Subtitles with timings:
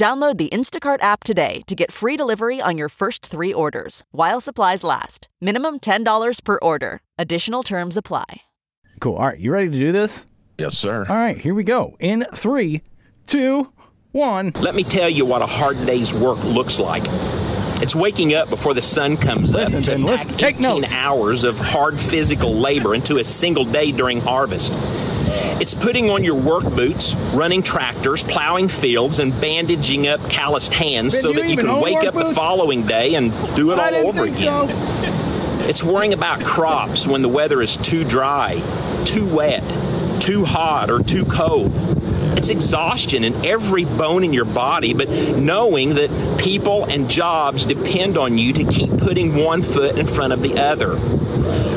[0.00, 4.40] Download the Instacart app today to get free delivery on your first three orders while
[4.40, 5.28] supplies last.
[5.42, 7.02] Minimum $10 per order.
[7.18, 8.24] Additional terms apply.
[9.02, 9.16] Cool.
[9.16, 10.24] All right, you ready to do this?
[10.56, 11.04] Yes, sir.
[11.06, 11.98] All right, here we go.
[12.00, 12.80] In three,
[13.26, 13.68] two,
[14.12, 14.52] one.
[14.62, 17.02] Let me tell you what a hard day's work looks like.
[17.82, 20.62] It's waking up before the sun comes Listen, up to Ben, pack listen, take 18
[20.62, 20.94] notes.
[20.94, 24.72] hours of hard physical labor into a single day during harvest.
[25.60, 31.14] It's putting on your work boots, running tractors, plowing fields, and bandaging up calloused hands
[31.14, 34.08] Ben, so that you can wake up the following day and do it I all
[34.08, 34.68] over again.
[34.68, 35.66] so.
[35.68, 38.60] It's worrying about crops when the weather is too dry,
[39.04, 39.62] too wet,
[40.20, 41.70] too hot, or too cold.
[42.40, 48.16] It's exhaustion in every bone in your body, but knowing that people and jobs depend
[48.16, 50.92] on you to keep putting one foot in front of the other.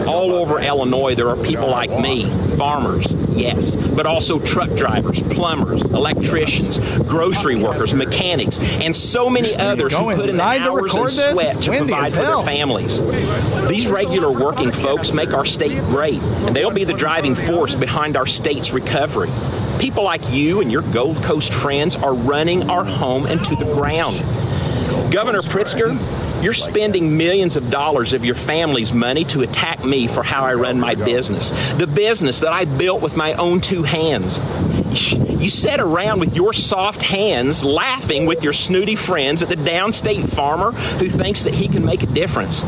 [0.09, 5.81] All over Illinois, there are people like me, farmers, yes, but also truck drivers, plumbers,
[5.83, 10.95] electricians, grocery workers, mechanics, and so many others who put in the inside to hours
[10.95, 13.01] and sweat to provide for their families.
[13.67, 18.15] These regular working folks make our state great, and they'll be the driving force behind
[18.15, 19.29] our state's recovery.
[19.79, 24.17] People like you and your Gold Coast friends are running our home into the ground.
[25.11, 30.23] Governor Pritzker, you're spending millions of dollars of your family's money to attack me for
[30.23, 31.51] how I run my business.
[31.77, 34.37] The business that I built with my own two hands.
[35.39, 40.29] You sit around with your soft hands laughing with your snooty friends at the downstate
[40.29, 42.61] farmer who thinks that he can make a difference.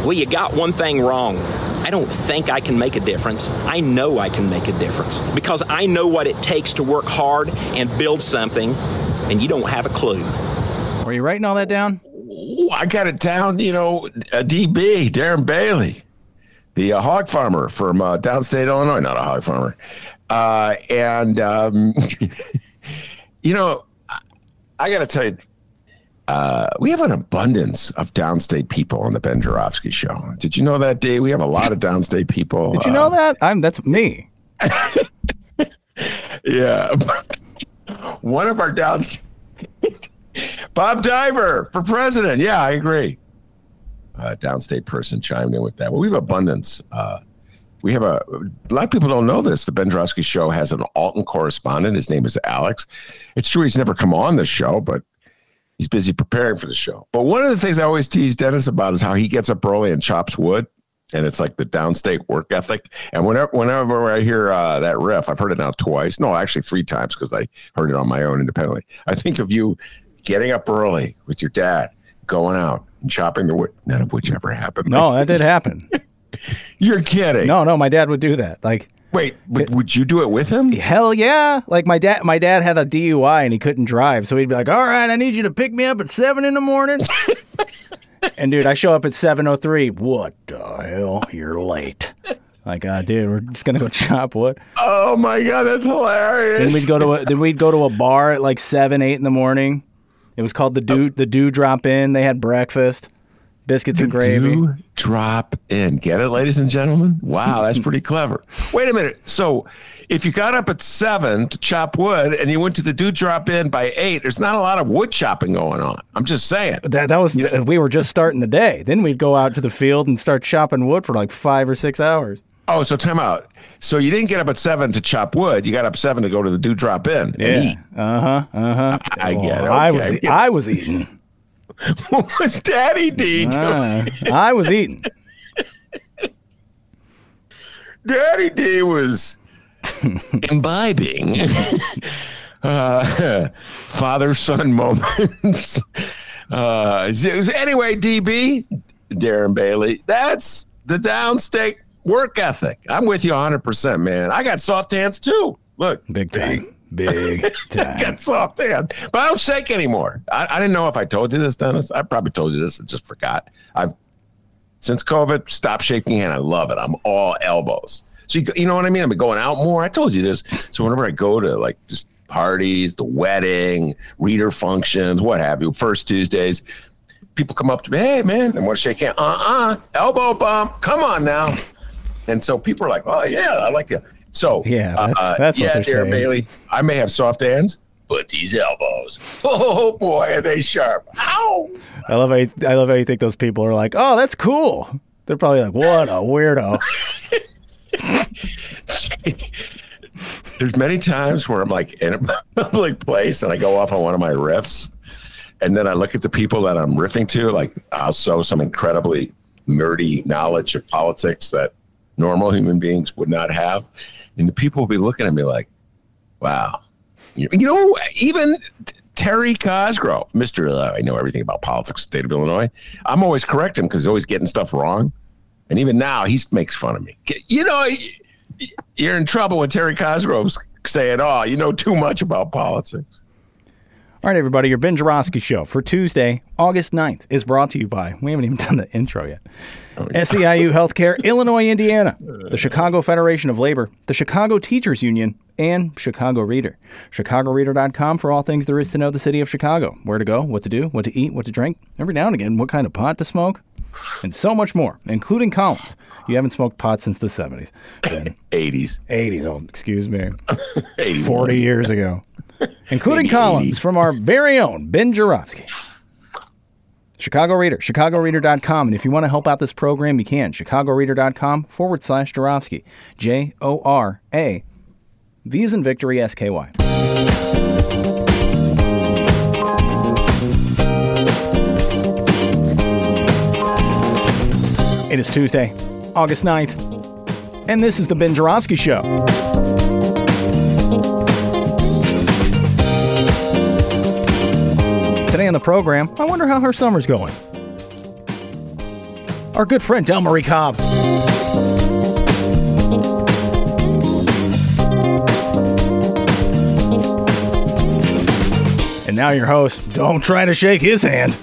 [0.00, 1.36] Well, you got one thing wrong.
[1.84, 3.50] I don't think I can make a difference.
[3.66, 7.04] I know I can make a difference because I know what it takes to work
[7.04, 8.72] hard and build something,
[9.30, 10.22] and you don't have a clue.
[11.04, 12.00] Were you writing all that down?
[12.06, 13.58] Ooh, I got it down.
[13.58, 16.02] You know, a DB, Darren Bailey,
[16.76, 19.76] the uh, hog farmer from uh, downstate Illinois, not a hog farmer.
[20.30, 21.92] Uh, and, um,
[23.42, 24.20] you know, I,
[24.78, 25.36] I got to tell you,
[26.28, 30.34] uh, we have an abundance of downstate people on the Ben Joravsky show.
[30.38, 31.22] Did you know that, Dave?
[31.22, 32.72] We have a lot of downstate people.
[32.72, 33.36] Did you uh, know that?
[33.40, 34.30] I'm that's me.
[36.44, 36.94] Yeah.
[38.20, 39.20] One of our downstate,
[40.74, 42.40] Bob Diver for president.
[42.40, 43.18] Yeah, I agree.
[44.16, 45.92] Uh, downstate person chimed in with that.
[45.92, 46.82] Well, we have abundance.
[46.92, 47.20] Uh,
[47.82, 49.64] we have a, a lot of people don't know this.
[49.64, 51.96] The Ben Joravsky show has an Alton correspondent.
[51.96, 52.86] His name is Alex.
[53.36, 55.02] It's true he's never come on the show, but
[55.80, 57.08] he's busy preparing for the show.
[57.10, 59.64] But one of the things I always tease Dennis about is how he gets up
[59.64, 60.66] early and chops wood.
[61.14, 62.92] And it's like the downstate work ethic.
[63.14, 66.20] And whenever whenever I hear uh, that riff, I've heard it now twice.
[66.20, 68.84] No, actually three times because I heard it on my own independently.
[69.06, 69.78] I think of you
[70.22, 71.88] getting up early with your dad,
[72.26, 73.72] going out and chopping the wood.
[73.86, 74.90] None of which ever happened.
[74.90, 75.88] No, that did happen.
[76.78, 77.46] You're kidding.
[77.46, 78.62] No, no, my dad would do that.
[78.62, 80.70] Like Wait, would, would you do it with him?
[80.72, 81.60] hell yeah.
[81.66, 84.54] Like my dad my dad had a DUI and he couldn't drive, so he'd be
[84.54, 87.00] like, "All right, I need you to pick me up at 7 in the morning."
[88.38, 89.98] and dude, I show up at 7:03.
[89.98, 91.24] What the hell?
[91.32, 92.14] You're late.
[92.64, 94.58] Like, ah, dude, we're just going to go chop wood.
[94.78, 96.60] Oh my god, that's hilarious.
[96.62, 99.14] Then we'd go to a then we'd go to a bar at like seven, eight
[99.14, 99.82] in the morning.
[100.36, 102.12] It was called the do the do drop in.
[102.12, 103.08] They had breakfast,
[103.70, 104.56] biscuits and gravy.
[104.56, 105.96] Do drop in.
[105.96, 107.20] Get it, ladies and gentlemen?
[107.22, 108.42] Wow, that's pretty clever.
[108.74, 109.20] Wait a minute.
[109.28, 109.64] So,
[110.08, 113.12] if you got up at seven to chop wood and you went to the do
[113.12, 116.00] drop in by eight, there's not a lot of wood chopping going on.
[116.16, 116.80] I'm just saying.
[116.82, 118.82] That that was we were just starting the day.
[118.84, 121.76] Then we'd go out to the field and start chopping wood for like five or
[121.76, 122.42] six hours.
[122.66, 123.52] Oh, so time out.
[123.78, 125.64] So you didn't get up at seven to chop wood.
[125.64, 127.78] You got up seven to go to the do drop in and eat.
[127.96, 128.46] Uh huh.
[128.52, 128.98] Uh huh.
[129.12, 129.70] I get it.
[129.70, 131.19] I was I was eating.
[132.10, 133.54] What was Daddy D doing?
[133.54, 135.02] Uh, I was eating.
[138.06, 139.38] Daddy D was
[140.50, 141.40] imbibing
[142.62, 145.80] uh, father son moments.
[146.50, 147.12] Uh,
[147.54, 148.64] anyway, DB,
[149.10, 152.80] Darren Bailey, that's the downstate work ethic.
[152.88, 154.32] I'm with you 100%, man.
[154.32, 155.58] I got soft hands too.
[155.76, 156.74] Look, Big time.
[156.94, 157.98] Big time.
[158.00, 160.22] got soft hands, but I don't shake anymore.
[160.32, 161.90] I, I didn't know if I told you this, Dennis.
[161.90, 162.80] I probably told you this.
[162.80, 163.48] I just forgot.
[163.74, 163.94] I've
[164.80, 166.32] since COVID stopped shaking hand.
[166.32, 166.78] I love it.
[166.78, 168.04] I'm all elbows.
[168.26, 169.02] So you, you know what I mean?
[169.02, 169.82] I've been going out more.
[169.82, 170.42] I told you this.
[170.70, 175.72] So whenever I go to like just parties, the wedding, reader functions, what have you,
[175.72, 176.62] first Tuesdays,
[177.34, 179.14] people come up to me, hey man, I want to shake hand.
[179.18, 180.80] Uh-uh, elbow bump.
[180.80, 181.54] Come on now.
[182.26, 184.00] And so people are like, oh yeah, I like you.
[184.32, 186.10] So Yeah, that's- uh, that's what they're dear saying.
[186.10, 187.78] Bailey, I may have soft hands,
[188.08, 191.08] but these elbows, oh boy, are they sharp.
[191.18, 191.70] Ow.
[192.08, 194.34] I love how you, I love how you think those people are like, oh, that's
[194.34, 195.00] cool.
[195.26, 196.80] They're probably like, what a weirdo.
[200.58, 204.02] There's many times where I'm like in a public place and I go off on
[204.02, 204.90] one of my riffs,
[205.62, 208.60] and then I look at the people that I'm riffing to, like I'll show some
[208.60, 209.32] incredibly
[209.68, 211.72] nerdy knowledge of politics that
[212.16, 213.86] normal human beings would not have,
[214.36, 215.68] and the people will be looking at me like,
[216.40, 216.80] "Wow,
[217.34, 218.56] you, know, even."
[219.16, 220.70] Terry Cosgrove, Mr.
[220.70, 222.70] Uh, I know everything about politics, state of Illinois.
[223.04, 225.12] I'm always correcting him because he's always getting stuff wrong.
[225.68, 227.18] And even now, he makes fun of me.
[227.48, 227.86] You know,
[228.96, 233.22] you're in trouble when Terry Cosgrove's saying, "Oh, you know too much about politics."
[234.22, 237.88] All right, everybody, your Ben Joravsky show for Tuesday, August 9th is brought to you
[237.88, 239.40] by, we haven't even done the intro yet,
[239.96, 242.50] oh, SEIU Healthcare, Illinois, Indiana, uh.
[242.50, 246.76] the Chicago Federation of Labor, the Chicago Teachers Union, and Chicago Reader.
[247.12, 250.42] ChicagoReader.com for all things there is to know the city of Chicago, where to go,
[250.42, 252.86] what to do, what to eat, what to drink, every now and again, what kind
[252.86, 253.62] of pot to smoke,
[254.22, 255.96] and so much more, including columns.
[256.28, 257.72] You haven't smoked pot since the 70s.
[258.02, 260.30] Ben, 80s, 80s, oh, excuse me.
[261.24, 262.22] 40 years ago,
[262.90, 265.66] including columns from our very own Ben Joravsky.
[267.18, 268.88] Chicago Reader, chicagoreader.com.
[268.88, 270.52] And if you want to help out this program, you can.
[270.52, 272.84] chicagoreader.com forward slash Joravsky.
[273.18, 274.64] J O R A.
[275.44, 276.70] V is in victory, S K Y.
[285.10, 285.74] It is Tuesday,
[286.14, 289.02] August 9th, and this is the Ben Joravsky Show.
[295.30, 297.32] Today on the program, I wonder how her summer's going.
[299.54, 300.76] Our good friend Delmarie Cobb.
[309.06, 309.92] And now your host.
[309.92, 311.36] Don't try to shake his hand.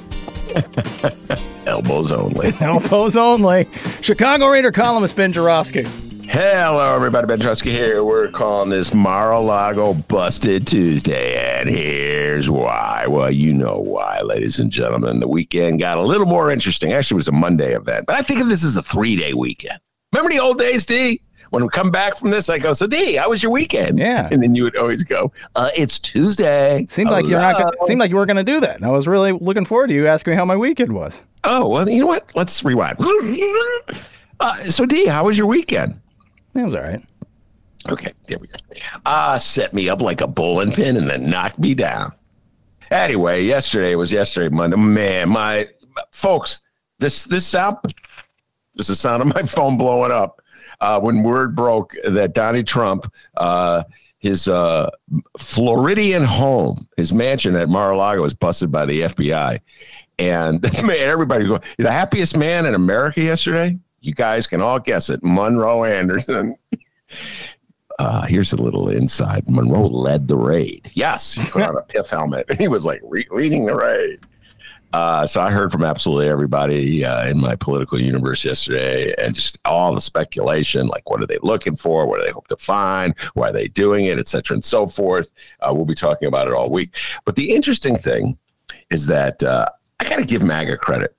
[1.65, 2.53] elbows only.
[2.59, 3.67] Elbows only.
[4.01, 5.85] Chicago Reader columnist Ben Joravsky.
[6.29, 7.25] Hello, everybody.
[7.25, 8.03] Ben Joravsky here.
[8.03, 13.05] We're calling this Mar-a-Lago Busted Tuesday, and here's why.
[13.07, 15.21] Well, you know why, ladies and gentlemen.
[15.21, 16.91] The weekend got a little more interesting.
[16.91, 19.79] Actually, it was a Monday event, but I think of this as a three-day weekend.
[20.11, 21.21] Remember the old days, D?
[21.51, 24.27] When we come back from this, I go, "So, D, how was your weekend?" Yeah.
[24.29, 27.57] and then you would always go, uh, "It's Tuesday." Seemed like you're not.
[27.57, 28.75] Gonna, seemed like you were going to do that.
[28.75, 31.23] And I was really looking forward to you asking me how my weekend was.
[31.45, 32.29] Oh well, you know what?
[32.35, 32.97] Let's rewind.
[34.39, 35.99] Uh, so, D, how was your weekend?
[36.57, 37.01] It was all right.
[37.89, 38.55] Okay, there we go.
[39.05, 42.11] Ah, set me up like a bowling pin and then knocked me down.
[42.91, 44.75] Anyway, yesterday was yesterday, Monday.
[44.75, 45.67] Man, my
[46.11, 46.67] folks,
[46.99, 47.77] this this sound,
[48.75, 50.41] this is the sound of my phone blowing up.
[50.81, 53.83] Uh, when word broke that Donnie Trump, uh,
[54.19, 54.89] his uh,
[55.37, 59.59] Floridian home, his mansion at Mar-a-Lago, was busted by the FBI,
[60.19, 63.77] and man, everybody go the happiest man in America yesterday.
[63.99, 66.55] You guys can all guess it, Monroe Anderson.
[67.99, 69.43] Uh, here's a little inside.
[69.49, 70.91] Monroe led the raid.
[70.93, 72.45] Yes, he put on a piff helmet.
[72.47, 74.19] and He was like re- leading the raid.
[74.93, 79.57] Uh, so I heard from absolutely everybody uh, in my political universe yesterday, and just
[79.65, 83.15] all the speculation, like what are they looking for, what do they hope to find,
[83.33, 85.31] why are they doing it, et cetera, and so forth.
[85.61, 86.95] Uh, we'll be talking about it all week.
[87.25, 88.37] But the interesting thing
[88.91, 89.65] is that uh,
[89.99, 91.15] I got to give MAGA credit.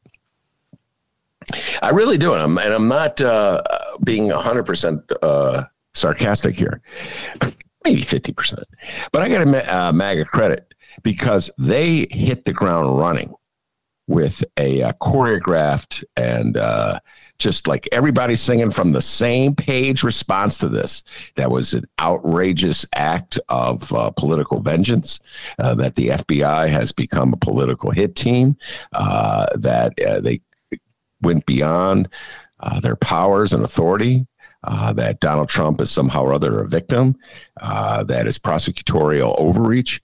[1.83, 3.63] I really do, and I'm, and I'm not uh,
[4.05, 5.65] being 100% uh,
[5.95, 6.81] sarcastic here,
[7.85, 8.63] maybe 50%.
[9.13, 13.35] But I got to uh, MAGA credit because they hit the ground running
[14.09, 16.99] with a uh, choreographed and uh,
[17.39, 21.05] just like everybody singing from the same page response to this.
[21.37, 25.21] That was an outrageous act of uh, political vengeance.
[25.59, 28.57] Uh, that the FBI has become a political hit team.
[28.93, 30.41] Uh, that uh, they
[31.23, 32.09] went beyond
[32.61, 34.27] uh, their powers and authority.
[34.65, 37.17] Uh, that Donald Trump is somehow or other a victim.
[37.61, 40.03] Uh, that is prosecutorial overreach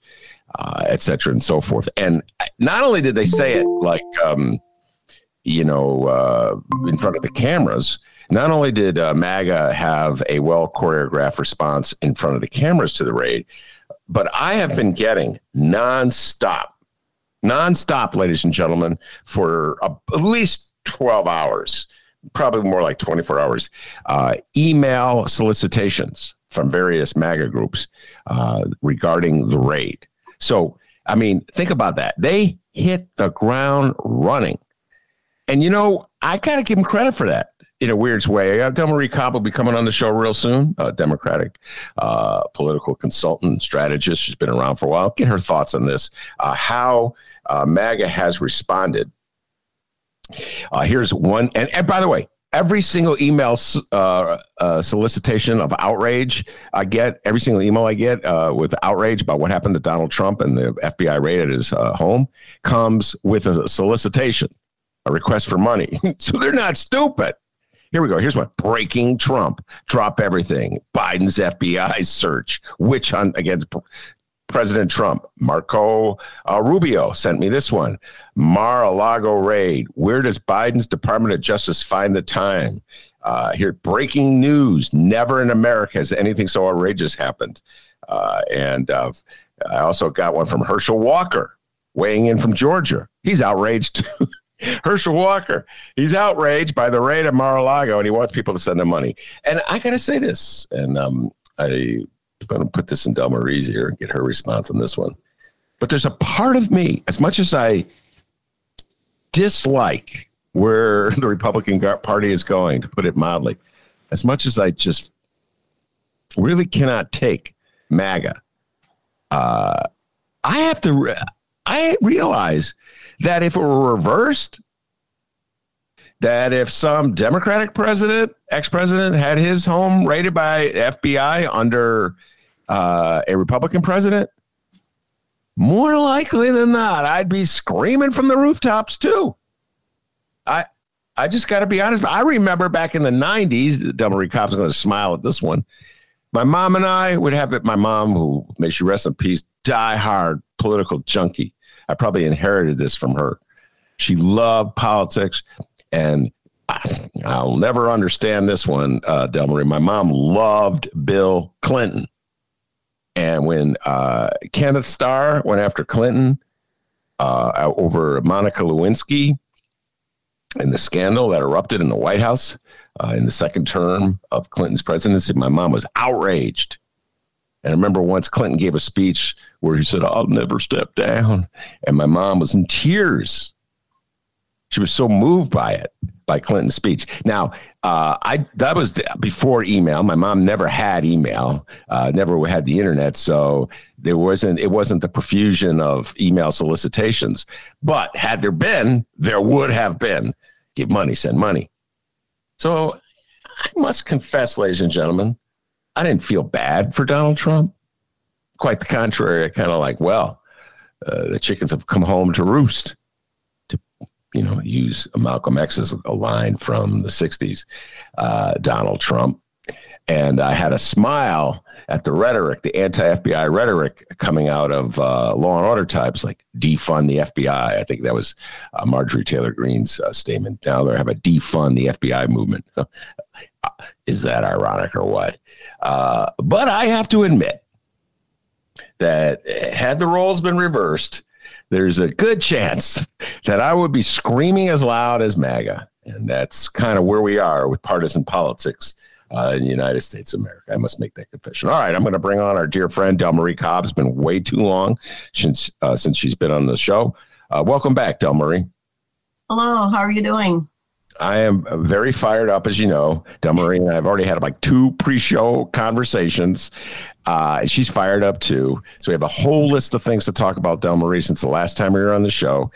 [0.59, 1.89] uh, et cetera, and so forth.
[1.97, 2.23] And
[2.59, 4.59] not only did they say it like, um,
[5.43, 6.55] you know, uh,
[6.87, 7.99] in front of the cameras,
[8.31, 12.93] not only did uh, MAGA have a well choreographed response in front of the cameras
[12.93, 13.45] to the raid,
[14.07, 16.67] but I have been getting nonstop,
[17.43, 21.87] nonstop, ladies and gentlemen, for uh, at least 12 hours,
[22.33, 23.69] probably more like 24 hours,
[24.07, 27.87] uh, email solicitations from various MAGA groups
[28.27, 30.07] uh, regarding the raid.
[30.39, 32.15] So, I mean, think about that.
[32.17, 34.59] They hit the ground running.
[35.47, 37.49] And you know, I got to give him credit for that
[37.79, 38.61] in a weird way.
[38.61, 40.73] Uh, Delmarie Cobb will be coming on the show real soon.
[40.77, 41.59] A Democratic
[41.97, 44.21] uh, political consultant, strategist.
[44.21, 45.13] She's been around for a while.
[45.17, 46.09] Get her thoughts on this.
[46.39, 47.13] Uh, how
[47.47, 49.11] uh, MAGA has responded.
[50.71, 53.59] Uh, here's one, and, and by the way, every single email
[53.91, 59.21] uh, uh, solicitation of outrage I get, every single email I get uh, with outrage
[59.21, 62.27] about what happened to Donald Trump and the FBI raid at his uh, home
[62.63, 64.47] comes with a solicitation,
[65.05, 65.99] a request for money.
[66.17, 67.35] so they're not stupid.
[67.91, 68.17] Here we go.
[68.17, 69.65] Here's what breaking Trump.
[69.87, 70.79] Drop everything.
[70.93, 72.61] Biden's FBI search.
[72.79, 73.67] Witch hunt against
[74.47, 75.25] President Trump.
[75.39, 76.17] Marco
[76.49, 77.97] uh, Rubio sent me this one.
[78.35, 79.87] Mar-a-Lago raid.
[79.95, 82.81] Where does Biden's Department of Justice find the time?
[83.23, 84.93] Uh, here, breaking news.
[84.93, 87.61] Never in America has anything so outrageous happened.
[88.07, 89.11] Uh, and uh,
[89.71, 91.57] I also got one from Herschel Walker,
[91.95, 93.07] weighing in from Georgia.
[93.23, 94.05] He's outraged.
[94.85, 95.65] Herschel Walker,
[95.97, 99.15] he's outraged by the raid at Mar-a-Lago, and he wants people to send him money.
[99.43, 102.03] And I got to say this, and um, I
[102.45, 105.15] going to put this in Delmarie's ear and get her response on this one.
[105.79, 107.85] But there's a part of me, as much as I
[109.31, 113.57] dislike where the Republican Party is going, to put it mildly,
[114.11, 115.11] as much as I just
[116.37, 117.53] really cannot take
[117.89, 118.35] MAGA,
[119.31, 119.83] uh,
[120.43, 120.93] I have to.
[120.93, 121.15] Re-
[121.65, 122.75] I realize
[123.21, 124.61] that if it were reversed,
[126.21, 132.15] that if some Democratic president, ex president, had his home raided by FBI under
[132.67, 134.29] uh, a Republican president,
[135.55, 139.35] more likely than not, I'd be screaming from the rooftops too.
[140.45, 140.65] I
[141.17, 142.03] I just got to be honest.
[142.03, 145.65] I remember back in the '90s, Delmarie Cobb's going to smile at this one.
[146.33, 147.63] My mom and I would have it.
[147.63, 151.53] My mom, who may she rest in peace, die hard political junkie.
[151.87, 153.39] I probably inherited this from her.
[153.97, 155.43] She loved politics,
[155.93, 156.31] and
[156.67, 159.65] I, will never understand this one, uh, Delmarie.
[159.65, 162.07] My mom loved Bill Clinton.
[163.15, 166.39] And when uh, Kenneth Starr went after Clinton
[167.19, 169.39] uh, over Monica Lewinsky
[170.59, 172.57] and the scandal that erupted in the White House
[172.99, 176.77] uh, in the second term of Clinton's presidency, my mom was outraged.
[177.63, 181.47] And I remember once Clinton gave a speech where he said, I'll never step down.
[181.87, 183.53] And my mom was in tears.
[184.69, 185.91] She was so moved by it
[186.25, 187.07] by Clinton's speech.
[187.25, 187.53] Now,
[187.85, 190.01] uh, I that was before email.
[190.01, 195.01] My mom never had email, uh, never had the internet, so there wasn't it wasn't
[195.01, 197.45] the profusion of email solicitations.
[197.83, 200.33] But had there been, there would have been.
[200.75, 201.69] Give money, send money.
[202.57, 202.99] So
[203.59, 205.37] I must confess, ladies and gentlemen,
[205.95, 207.71] I didn't feel bad for Donald Trump.
[208.57, 209.45] Quite the contrary.
[209.45, 210.41] I kind of like, well,
[211.05, 212.95] uh, the chickens have come home to roost
[214.35, 217.65] you know, use Malcolm X's a line from the 60s,
[218.17, 219.39] uh, Donald Trump.
[220.07, 224.99] And I had a smile at the rhetoric, the anti FBI rhetoric coming out of
[224.99, 227.77] uh, law and order types like defund the FBI.
[227.79, 228.35] I think that was
[228.73, 230.63] uh, Marjorie Taylor Greene's uh, statement.
[230.65, 232.69] Now they have a defund the FBI movement.
[234.05, 235.39] Is that ironic or what?
[235.81, 237.63] Uh, but I have to admit
[238.99, 241.23] that had the roles been reversed,
[241.71, 243.05] there's a good chance
[243.45, 245.87] that I would be screaming as loud as MAGA.
[246.05, 248.93] And that's kind of where we are with partisan politics
[249.31, 250.73] uh, in the United States of America.
[250.73, 251.69] I must make that confession.
[251.69, 253.83] All right, I'm going to bring on our dear friend Delmarie Cobb.
[253.83, 254.97] It's been way too long
[255.33, 257.15] since uh, since she's been on the show.
[257.49, 258.69] Uh, welcome back, Delmarie.
[259.49, 260.67] Hello, how are you doing?
[261.19, 264.91] I am very fired up, as you know, Delmarie and I've already had like two
[264.93, 266.71] pre-show conversations.
[267.25, 268.81] Uh, she's fired up too.
[269.01, 271.75] So we have a whole list of things to talk about, Delmarie, since the last
[271.77, 272.71] time we were on the show.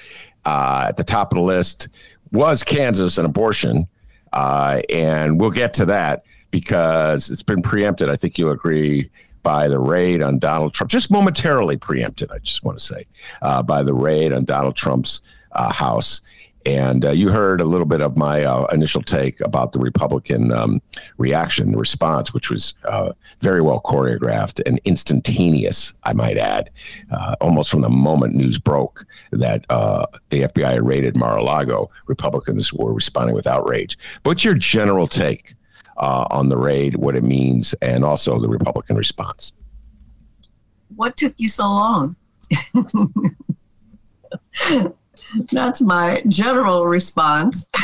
[0.45, 1.89] Uh, at the top of the list
[2.31, 3.87] was Kansas and abortion.
[4.33, 8.09] Uh, and we'll get to that because it's been preempted.
[8.09, 9.09] I think you'll agree
[9.43, 13.05] by the raid on Donald Trump, just momentarily preempted, I just want to say,
[13.41, 15.21] uh, by the raid on Donald Trump's
[15.53, 16.21] uh, house.
[16.65, 20.51] And uh, you heard a little bit of my uh, initial take about the Republican
[20.51, 20.81] um,
[21.17, 26.69] reaction, the response, which was uh, very well choreographed and instantaneous, I might add,
[27.11, 31.89] uh, almost from the moment news broke that uh, the FBI raided Mar a Lago.
[32.07, 33.97] Republicans were responding with outrage.
[34.23, 35.53] What's your general take
[35.97, 39.53] uh, on the raid, what it means, and also the Republican response?
[40.95, 42.15] What took you so long?
[45.51, 47.69] That's my general response.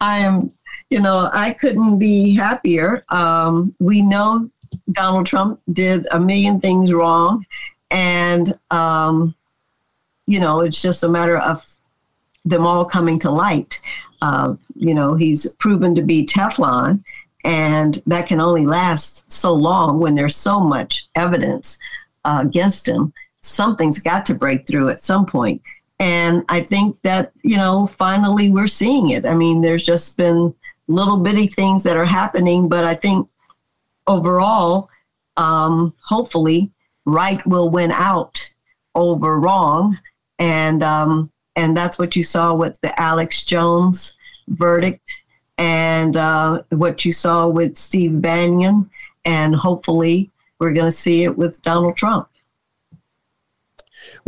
[0.00, 0.52] I am,
[0.90, 3.04] you know, I couldn't be happier.
[3.08, 4.50] Um, we know
[4.92, 7.44] Donald Trump did a million things wrong,
[7.90, 9.34] and um,
[10.26, 11.66] you know, it's just a matter of
[12.44, 13.80] them all coming to light.
[14.20, 17.02] Uh, you know, he's proven to be Teflon,
[17.44, 21.78] and that can only last so long when there's so much evidence
[22.24, 23.12] uh, against him.
[23.48, 25.62] Something's got to break through at some point.
[26.00, 29.26] And I think that, you know, finally we're seeing it.
[29.26, 30.54] I mean, there's just been
[30.86, 33.28] little bitty things that are happening, but I think
[34.06, 34.90] overall,
[35.36, 36.70] um, hopefully,
[37.04, 38.54] right will win out
[38.94, 39.98] over wrong.
[40.38, 44.16] And um, and that's what you saw with the Alex Jones
[44.48, 45.24] verdict
[45.58, 48.88] and uh, what you saw with Steve Bannon.
[49.24, 52.28] And hopefully, we're going to see it with Donald Trump.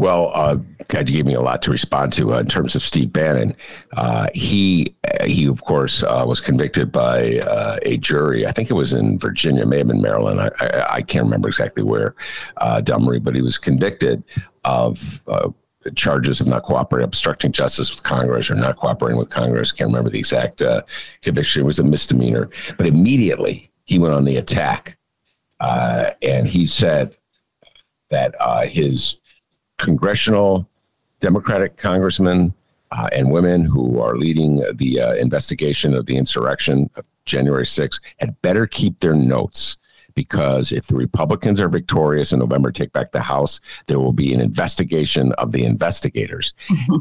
[0.00, 0.56] Well, uh,
[0.88, 3.54] God, you gave me a lot to respond to uh, in terms of Steve Bannon.
[3.92, 4.94] Uh, he,
[5.26, 8.46] he of course, uh, was convicted by uh, a jury.
[8.46, 10.40] I think it was in Virginia, may have been Maryland.
[10.40, 12.14] I, I, I can't remember exactly where,
[12.56, 14.24] uh, Dummery, but he was convicted
[14.64, 15.50] of uh,
[15.96, 19.70] charges of not cooperating, obstructing justice with Congress, or not cooperating with Congress.
[19.70, 20.62] Can't remember the exact
[21.20, 21.60] conviction.
[21.60, 24.96] It was a misdemeanor, but immediately he went on the attack,
[25.60, 27.18] and he said
[28.08, 28.34] that
[28.66, 29.19] his
[29.80, 30.68] congressional
[31.20, 32.54] Democratic congressmen
[32.92, 38.00] uh, and women who are leading the uh, investigation of the insurrection of January 6th
[38.18, 39.76] had better keep their notes
[40.14, 44.34] because if the Republicans are victorious in November, take back the House, there will be
[44.34, 46.52] an investigation of the investigators.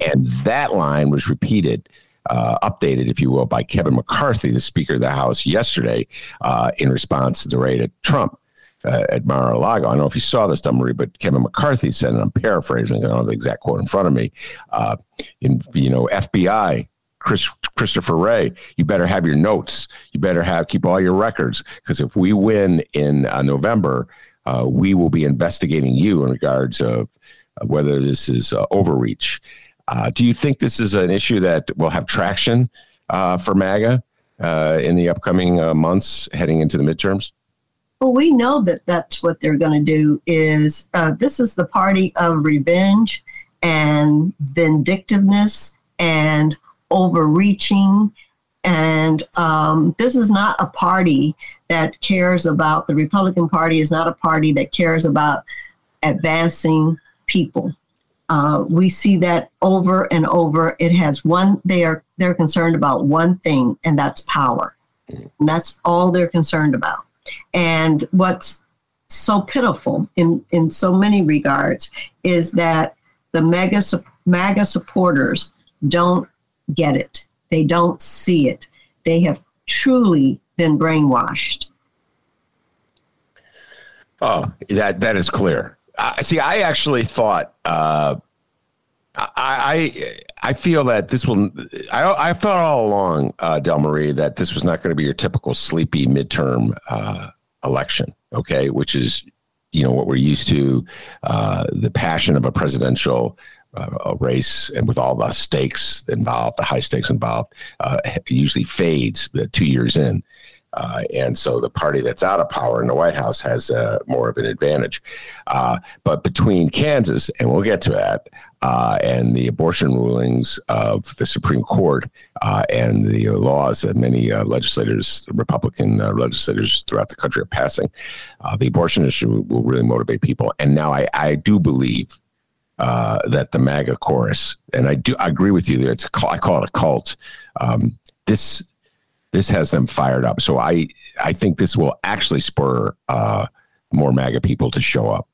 [0.05, 1.89] and that line was repeated.
[2.29, 6.05] Uh, updated, if you will, by Kevin McCarthy, the Speaker of the House, yesterday
[6.41, 8.37] uh, in response to the raid at Trump
[8.85, 9.87] uh, at Mar-a-Lago.
[9.87, 13.03] I don't know if you saw this, Dummery, but Kevin McCarthy said, and I'm paraphrasing,
[13.03, 14.31] I don't have the exact quote in front of me.
[14.71, 14.97] Uh,
[15.41, 16.87] in you know, FBI,
[17.19, 19.87] Chris, Christopher Wray, you better have your notes.
[20.13, 24.07] You better have keep all your records because if we win in uh, November,
[24.45, 27.09] uh, we will be investigating you in regards of
[27.59, 29.41] uh, whether this is uh, overreach.
[30.13, 32.69] do you think this is an issue that will have traction
[33.09, 34.01] for MAGA
[34.81, 37.33] in the upcoming months heading into the midterms?
[37.99, 40.21] Well, we know that that's what they're going to do.
[40.25, 43.23] Is uh, this is the party of revenge
[43.61, 46.55] and vindictiveness and
[46.91, 48.13] overreaching,
[48.63, 51.35] and um, this is not a party
[51.67, 55.43] that cares about the Republican Party is not a party that cares about
[56.03, 57.75] advancing people.
[58.29, 60.75] Uh, we see that over and over.
[60.79, 61.61] It has one.
[61.65, 64.75] They are they're concerned about one thing, and that's power.
[65.09, 67.05] And that's all they're concerned about.
[67.53, 68.65] And what's
[69.09, 71.91] so pitiful in, in so many regards
[72.23, 72.95] is that
[73.31, 73.81] the mega,
[74.25, 75.53] MAGA supporters
[75.87, 76.27] don't
[76.73, 77.25] get it.
[77.49, 78.67] They don't see it.
[79.05, 81.67] They have truly been brainwashed.
[84.21, 85.77] Oh, that that is clear.
[85.97, 88.15] I see, I actually thought uh,
[89.15, 91.49] I, I I feel that this will.
[91.91, 95.13] I I thought all along, uh, Delmarie, that this was not going to be your
[95.13, 97.29] typical sleepy midterm uh,
[97.63, 99.23] election, okay, which is,
[99.71, 100.85] you know, what we're used to,
[101.23, 103.37] uh, the passion of a presidential
[103.75, 109.29] uh, race and with all the stakes involved, the high stakes involved, uh, usually fades
[109.51, 110.23] two years in.
[110.73, 113.97] Uh, and so the party that's out of power in the White House has uh,
[114.05, 115.01] more of an advantage.
[115.47, 118.27] Uh, but between Kansas, and we'll get to that,
[118.61, 122.09] uh, and the abortion rulings of the Supreme Court
[122.41, 127.45] uh, and the laws that many uh, legislators, Republican uh, legislators throughout the country are
[127.45, 127.89] passing,
[128.41, 130.53] uh, the abortion issue will really motivate people.
[130.59, 132.19] And now I, I do believe
[132.79, 135.91] uh, that the MAGA chorus, and I do I agree with you there.
[135.91, 137.17] It's a, I call it a cult.
[137.59, 138.63] Um, this
[139.31, 140.39] this has them fired up.
[140.39, 140.87] So I
[141.21, 142.95] I think this will actually spur
[143.91, 145.27] more MAGA people to show up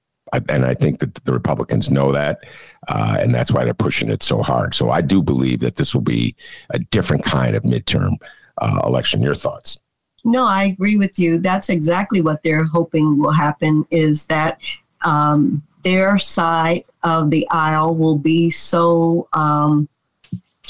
[0.50, 2.40] and I think that the Republicans know that,
[2.88, 4.74] uh, and that's why they're pushing it so hard.
[4.74, 6.36] So I do believe that this will be
[6.72, 8.16] a different kind of midterm
[8.58, 9.22] uh, election.
[9.22, 9.80] Your thoughts?
[10.24, 11.38] No, I agree with you.
[11.38, 13.86] That's exactly what they're hoping will happen.
[13.92, 14.60] Is that
[15.04, 19.88] um, their side of the aisle will be so um,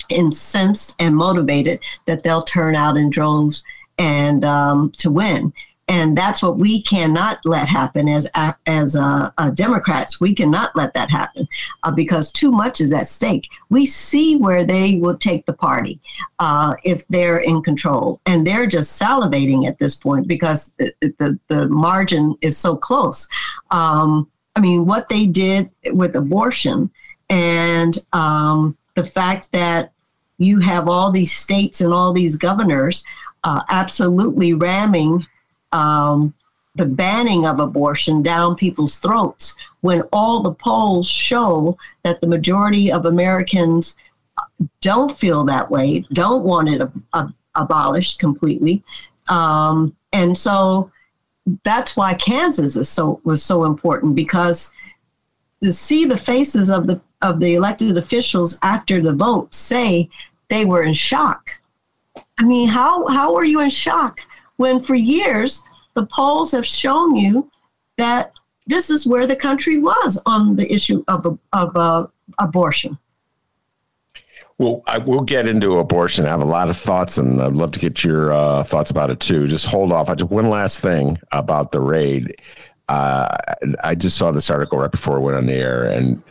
[0.10, 3.64] incensed and motivated that they'll turn out in droves
[3.98, 5.54] and um, to win
[5.88, 8.28] and that's what we cannot let happen as
[8.66, 10.20] as uh, uh, Democrats.
[10.20, 11.48] We cannot let that happen
[11.84, 13.48] uh, because too much is at stake.
[13.70, 16.00] We see where they will take the party
[16.40, 21.40] uh, if they're in control, and they're just salivating at this point because the the,
[21.50, 23.28] the margin is so close.
[23.70, 26.90] Um, I mean, what they did with abortion
[27.30, 29.92] and um, the fact that
[30.38, 33.04] you have all these states and all these governors
[33.44, 35.26] uh, absolutely ramming
[35.76, 36.34] um,
[36.76, 42.92] the banning of abortion down people's throats when all the polls show that the majority
[42.92, 43.98] of Americans
[44.82, 48.84] don't feel that way, don't want it ab- ab- abolished completely.
[49.28, 50.92] Um, and so
[51.64, 54.72] that's why Kansas is so was so important because
[55.64, 60.10] to see the faces of the of the elected officials after the vote say
[60.50, 61.52] they were in shock.
[62.40, 64.22] I mean, how how are you in shock
[64.58, 65.64] when for years
[65.94, 67.50] the polls have shown you
[67.98, 68.32] that
[68.68, 72.08] this is where the country was on the issue of of uh,
[72.40, 72.98] abortion?
[74.58, 76.26] Well, I will get into abortion.
[76.26, 79.10] I have a lot of thoughts, and I'd love to get your uh, thoughts about
[79.10, 79.48] it too.
[79.48, 80.10] Just hold off.
[80.10, 82.36] I just one last thing about the raid.
[82.88, 83.36] Uh,
[83.84, 86.24] I just saw this article right before it went on the air, and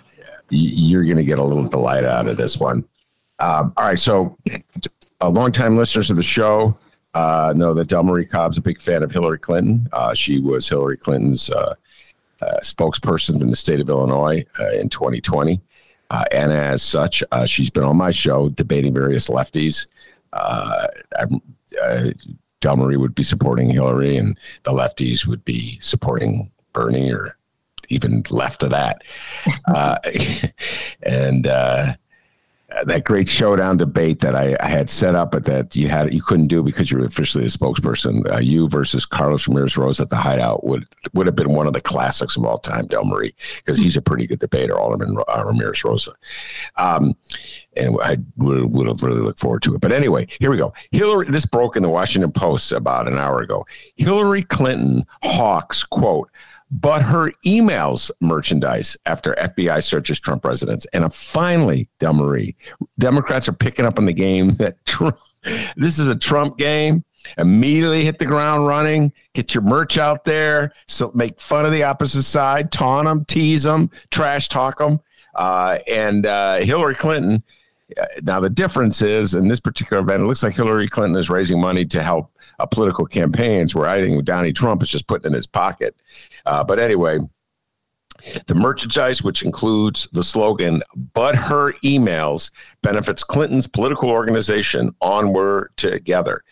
[0.48, 2.84] you're going to get a little delight out of this one.
[3.40, 4.38] Um, all right, so
[5.20, 6.76] uh, longtime listeners of the show
[7.14, 9.88] uh, know that Delmarie Cobb's a big fan of Hillary Clinton.
[9.92, 11.74] Uh, she was Hillary Clinton's uh,
[12.42, 15.60] uh, spokesperson in the state of Illinois in 2020.
[16.10, 19.86] Uh, and as such, uh, she's been on my show debating various lefties.
[20.32, 20.86] Uh,
[21.18, 22.10] uh,
[22.60, 27.36] Delmarie would be supporting Hillary, and the lefties would be supporting Bernie, or
[27.88, 29.02] even left of that.
[29.66, 29.98] Uh,
[31.02, 31.94] and uh,
[32.86, 36.22] that great showdown debate that I, I, had set up, but that you had you
[36.22, 38.30] couldn't do because you were officially a spokesperson.
[38.30, 41.72] Uh, you versus Carlos Ramirez Rosa at the Hideout would would have been one of
[41.72, 45.84] the classics of all time, Delmarie, because he's a pretty good debater, Alderman uh, Ramirez
[45.84, 46.12] Rosa.
[46.76, 47.16] Um,
[47.76, 49.80] and I would, would have really looked forward to it.
[49.80, 50.72] But anyway, here we go.
[50.92, 53.66] Hillary, this broke in the Washington Post about an hour ago.
[53.96, 56.30] Hillary Clinton hawks quote
[56.74, 60.86] but her emails merchandise after FBI searches Trump residence.
[60.92, 62.56] And finally, Delmarie,
[62.98, 65.16] Democrats are picking up on the game that Trump,
[65.76, 67.04] this is a Trump game.
[67.38, 71.84] Immediately hit the ground running, get your merch out there, so make fun of the
[71.84, 75.00] opposite side, taunt them, tease them, trash talk them.
[75.34, 77.42] Uh, and uh, Hillary Clinton, uh,
[78.22, 81.60] now the difference is in this particular event, it looks like Hillary Clinton is raising
[81.60, 85.34] money to help uh, political campaigns, where I think Donnie Trump is just putting in
[85.34, 85.96] his pocket.
[86.46, 87.18] Uh, but anyway,
[88.46, 92.50] the merchandise, which includes the slogan, but her emails
[92.82, 96.42] benefits Clinton's political organization, Onward Together.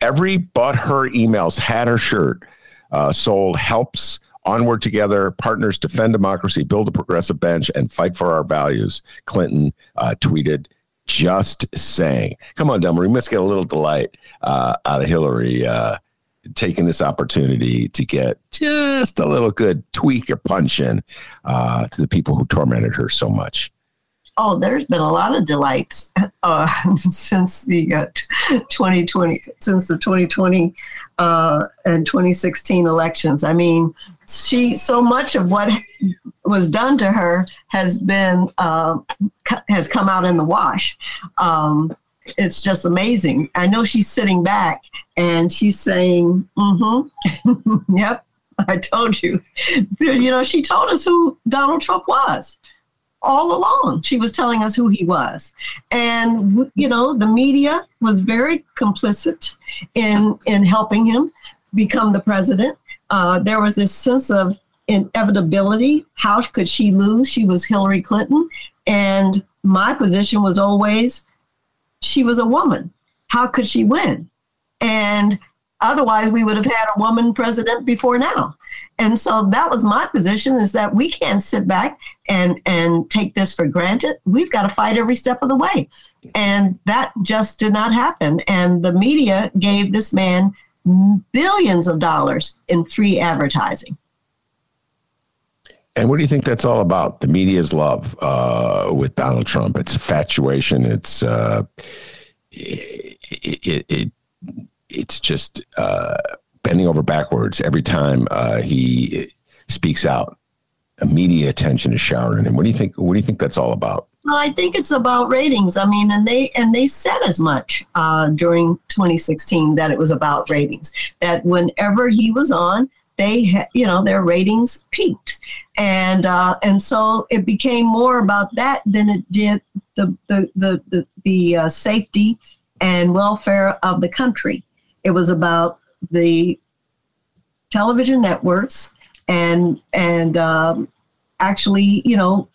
[0.00, 2.44] Every but her emails had her shirt
[2.92, 8.32] uh, sold helps Onward Together, partners defend democracy, build a progressive bench, and fight for
[8.32, 9.02] our values.
[9.26, 10.66] Clinton uh, tweeted,
[11.08, 12.36] just saying.
[12.54, 13.02] Come on, Dumber.
[13.02, 15.98] We must get a little delight uh, out of Hillary uh,
[16.54, 21.02] taking this opportunity to get just a little good tweak or punch in
[21.44, 23.72] uh, to the people who tormented her so much.
[24.36, 26.12] Oh, there's been a lot of delights
[26.44, 28.06] uh, since the uh,
[28.68, 30.74] 2020, since the 2020
[31.18, 33.44] uh, and 2016 elections.
[33.44, 33.94] I mean,
[34.28, 35.70] she so much of what
[36.44, 38.98] was done to her has been uh,
[39.68, 40.96] has come out in the wash.
[41.38, 41.96] Um,
[42.36, 43.48] it's just amazing.
[43.54, 44.82] I know she's sitting back
[45.16, 48.24] and she's saying, mm-hmm, yep,
[48.66, 49.42] I told you.
[49.98, 52.58] You know, she told us who Donald Trump was
[53.22, 54.02] all along.
[54.02, 55.54] She was telling us who he was.
[55.90, 59.56] And, you know, the media was very complicit
[59.94, 61.32] in, in helping him
[61.74, 62.78] become the president.
[63.10, 66.06] Uh, there was this sense of inevitability.
[66.14, 67.28] How could she lose?
[67.28, 68.48] She was Hillary Clinton.
[68.86, 71.26] And my position was always
[72.00, 72.92] she was a woman.
[73.28, 74.30] How could she win?
[74.80, 75.38] And
[75.80, 78.56] otherwise, we would have had a woman president before now.
[78.98, 83.34] And so that was my position is that we can't sit back and, and take
[83.34, 84.18] this for granted.
[84.24, 85.88] We've got to fight every step of the way.
[86.34, 88.40] And that just did not happen.
[88.40, 90.52] And the media gave this man
[91.32, 93.96] billions of dollars in free advertising.
[95.94, 97.20] And what do you think that's all about?
[97.20, 99.76] The media's love uh, with Donald Trump.
[99.76, 100.84] It's infatuation.
[100.86, 101.64] It's uh,
[102.52, 104.12] it, it, it,
[104.88, 106.16] it's just uh,
[106.62, 109.32] bending over backwards every time uh, he
[109.68, 110.36] speaks out.
[111.00, 112.56] A media attention is showering him.
[112.56, 112.96] What do you think?
[112.96, 114.08] What do you think that's all about?
[114.24, 115.76] Well, I think it's about ratings.
[115.76, 120.10] I mean, and they and they said as much uh, during 2016 that it was
[120.10, 120.92] about ratings.
[121.20, 125.38] That whenever he was on, they you know their ratings peaked
[125.76, 129.60] and uh, and so it became more about that than it did
[129.96, 132.38] the the the the, the uh, safety
[132.80, 134.64] and welfare of the country
[135.04, 136.58] it was about the
[137.70, 138.94] television networks
[139.28, 140.88] and and um,
[141.40, 142.48] actually you know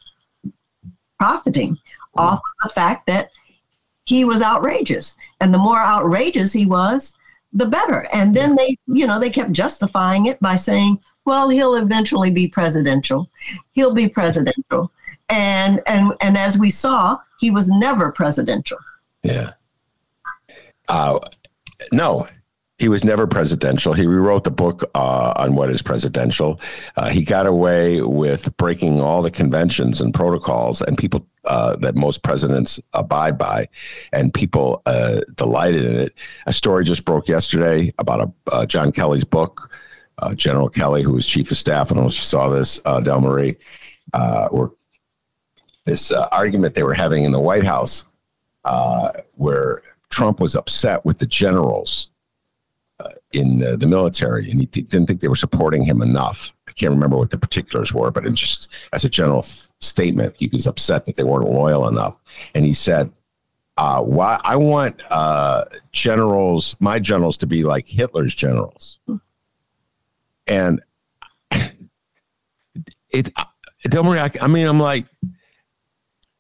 [1.20, 1.78] profiting
[2.16, 3.30] off of the fact that
[4.06, 7.18] he was outrageous and the more outrageous he was
[7.54, 8.08] the better.
[8.12, 12.48] And then they, you know, they kept justifying it by saying, well, he'll eventually be
[12.48, 13.30] presidential.
[13.72, 14.92] He'll be presidential.
[15.30, 18.78] And and and as we saw, he was never presidential.
[19.22, 19.52] Yeah.
[20.90, 21.20] Uh,
[21.92, 22.28] no,
[22.84, 23.94] he was never presidential.
[23.94, 26.60] He rewrote the book uh, on what is presidential.
[26.98, 31.96] Uh, he got away with breaking all the conventions and protocols and people uh, that
[31.96, 33.70] most presidents abide by,
[34.12, 36.14] and people uh, delighted in it.
[36.46, 39.72] A story just broke yesterday about a uh, John Kelly's book.
[40.18, 43.56] Uh, General Kelly, who was chief of staff, I if you saw this, Delmarie,
[44.14, 44.74] or
[45.86, 48.06] this argument they were having in the White House,
[49.36, 52.10] where Trump was upset with the generals
[53.34, 56.54] in uh, the military, and he didn't think they were supporting him enough.
[56.68, 60.36] I can't remember what the particulars were, but it just as a general f- statement,
[60.38, 62.16] he was upset that they weren't loyal enough.
[62.54, 63.12] And he said,
[63.78, 69.00] uh, "Why I want uh, generals, my generals, to be like Hitler's generals."
[70.48, 70.82] And
[73.10, 73.34] it,
[73.88, 75.06] Delmarie, I, I mean, I'm like,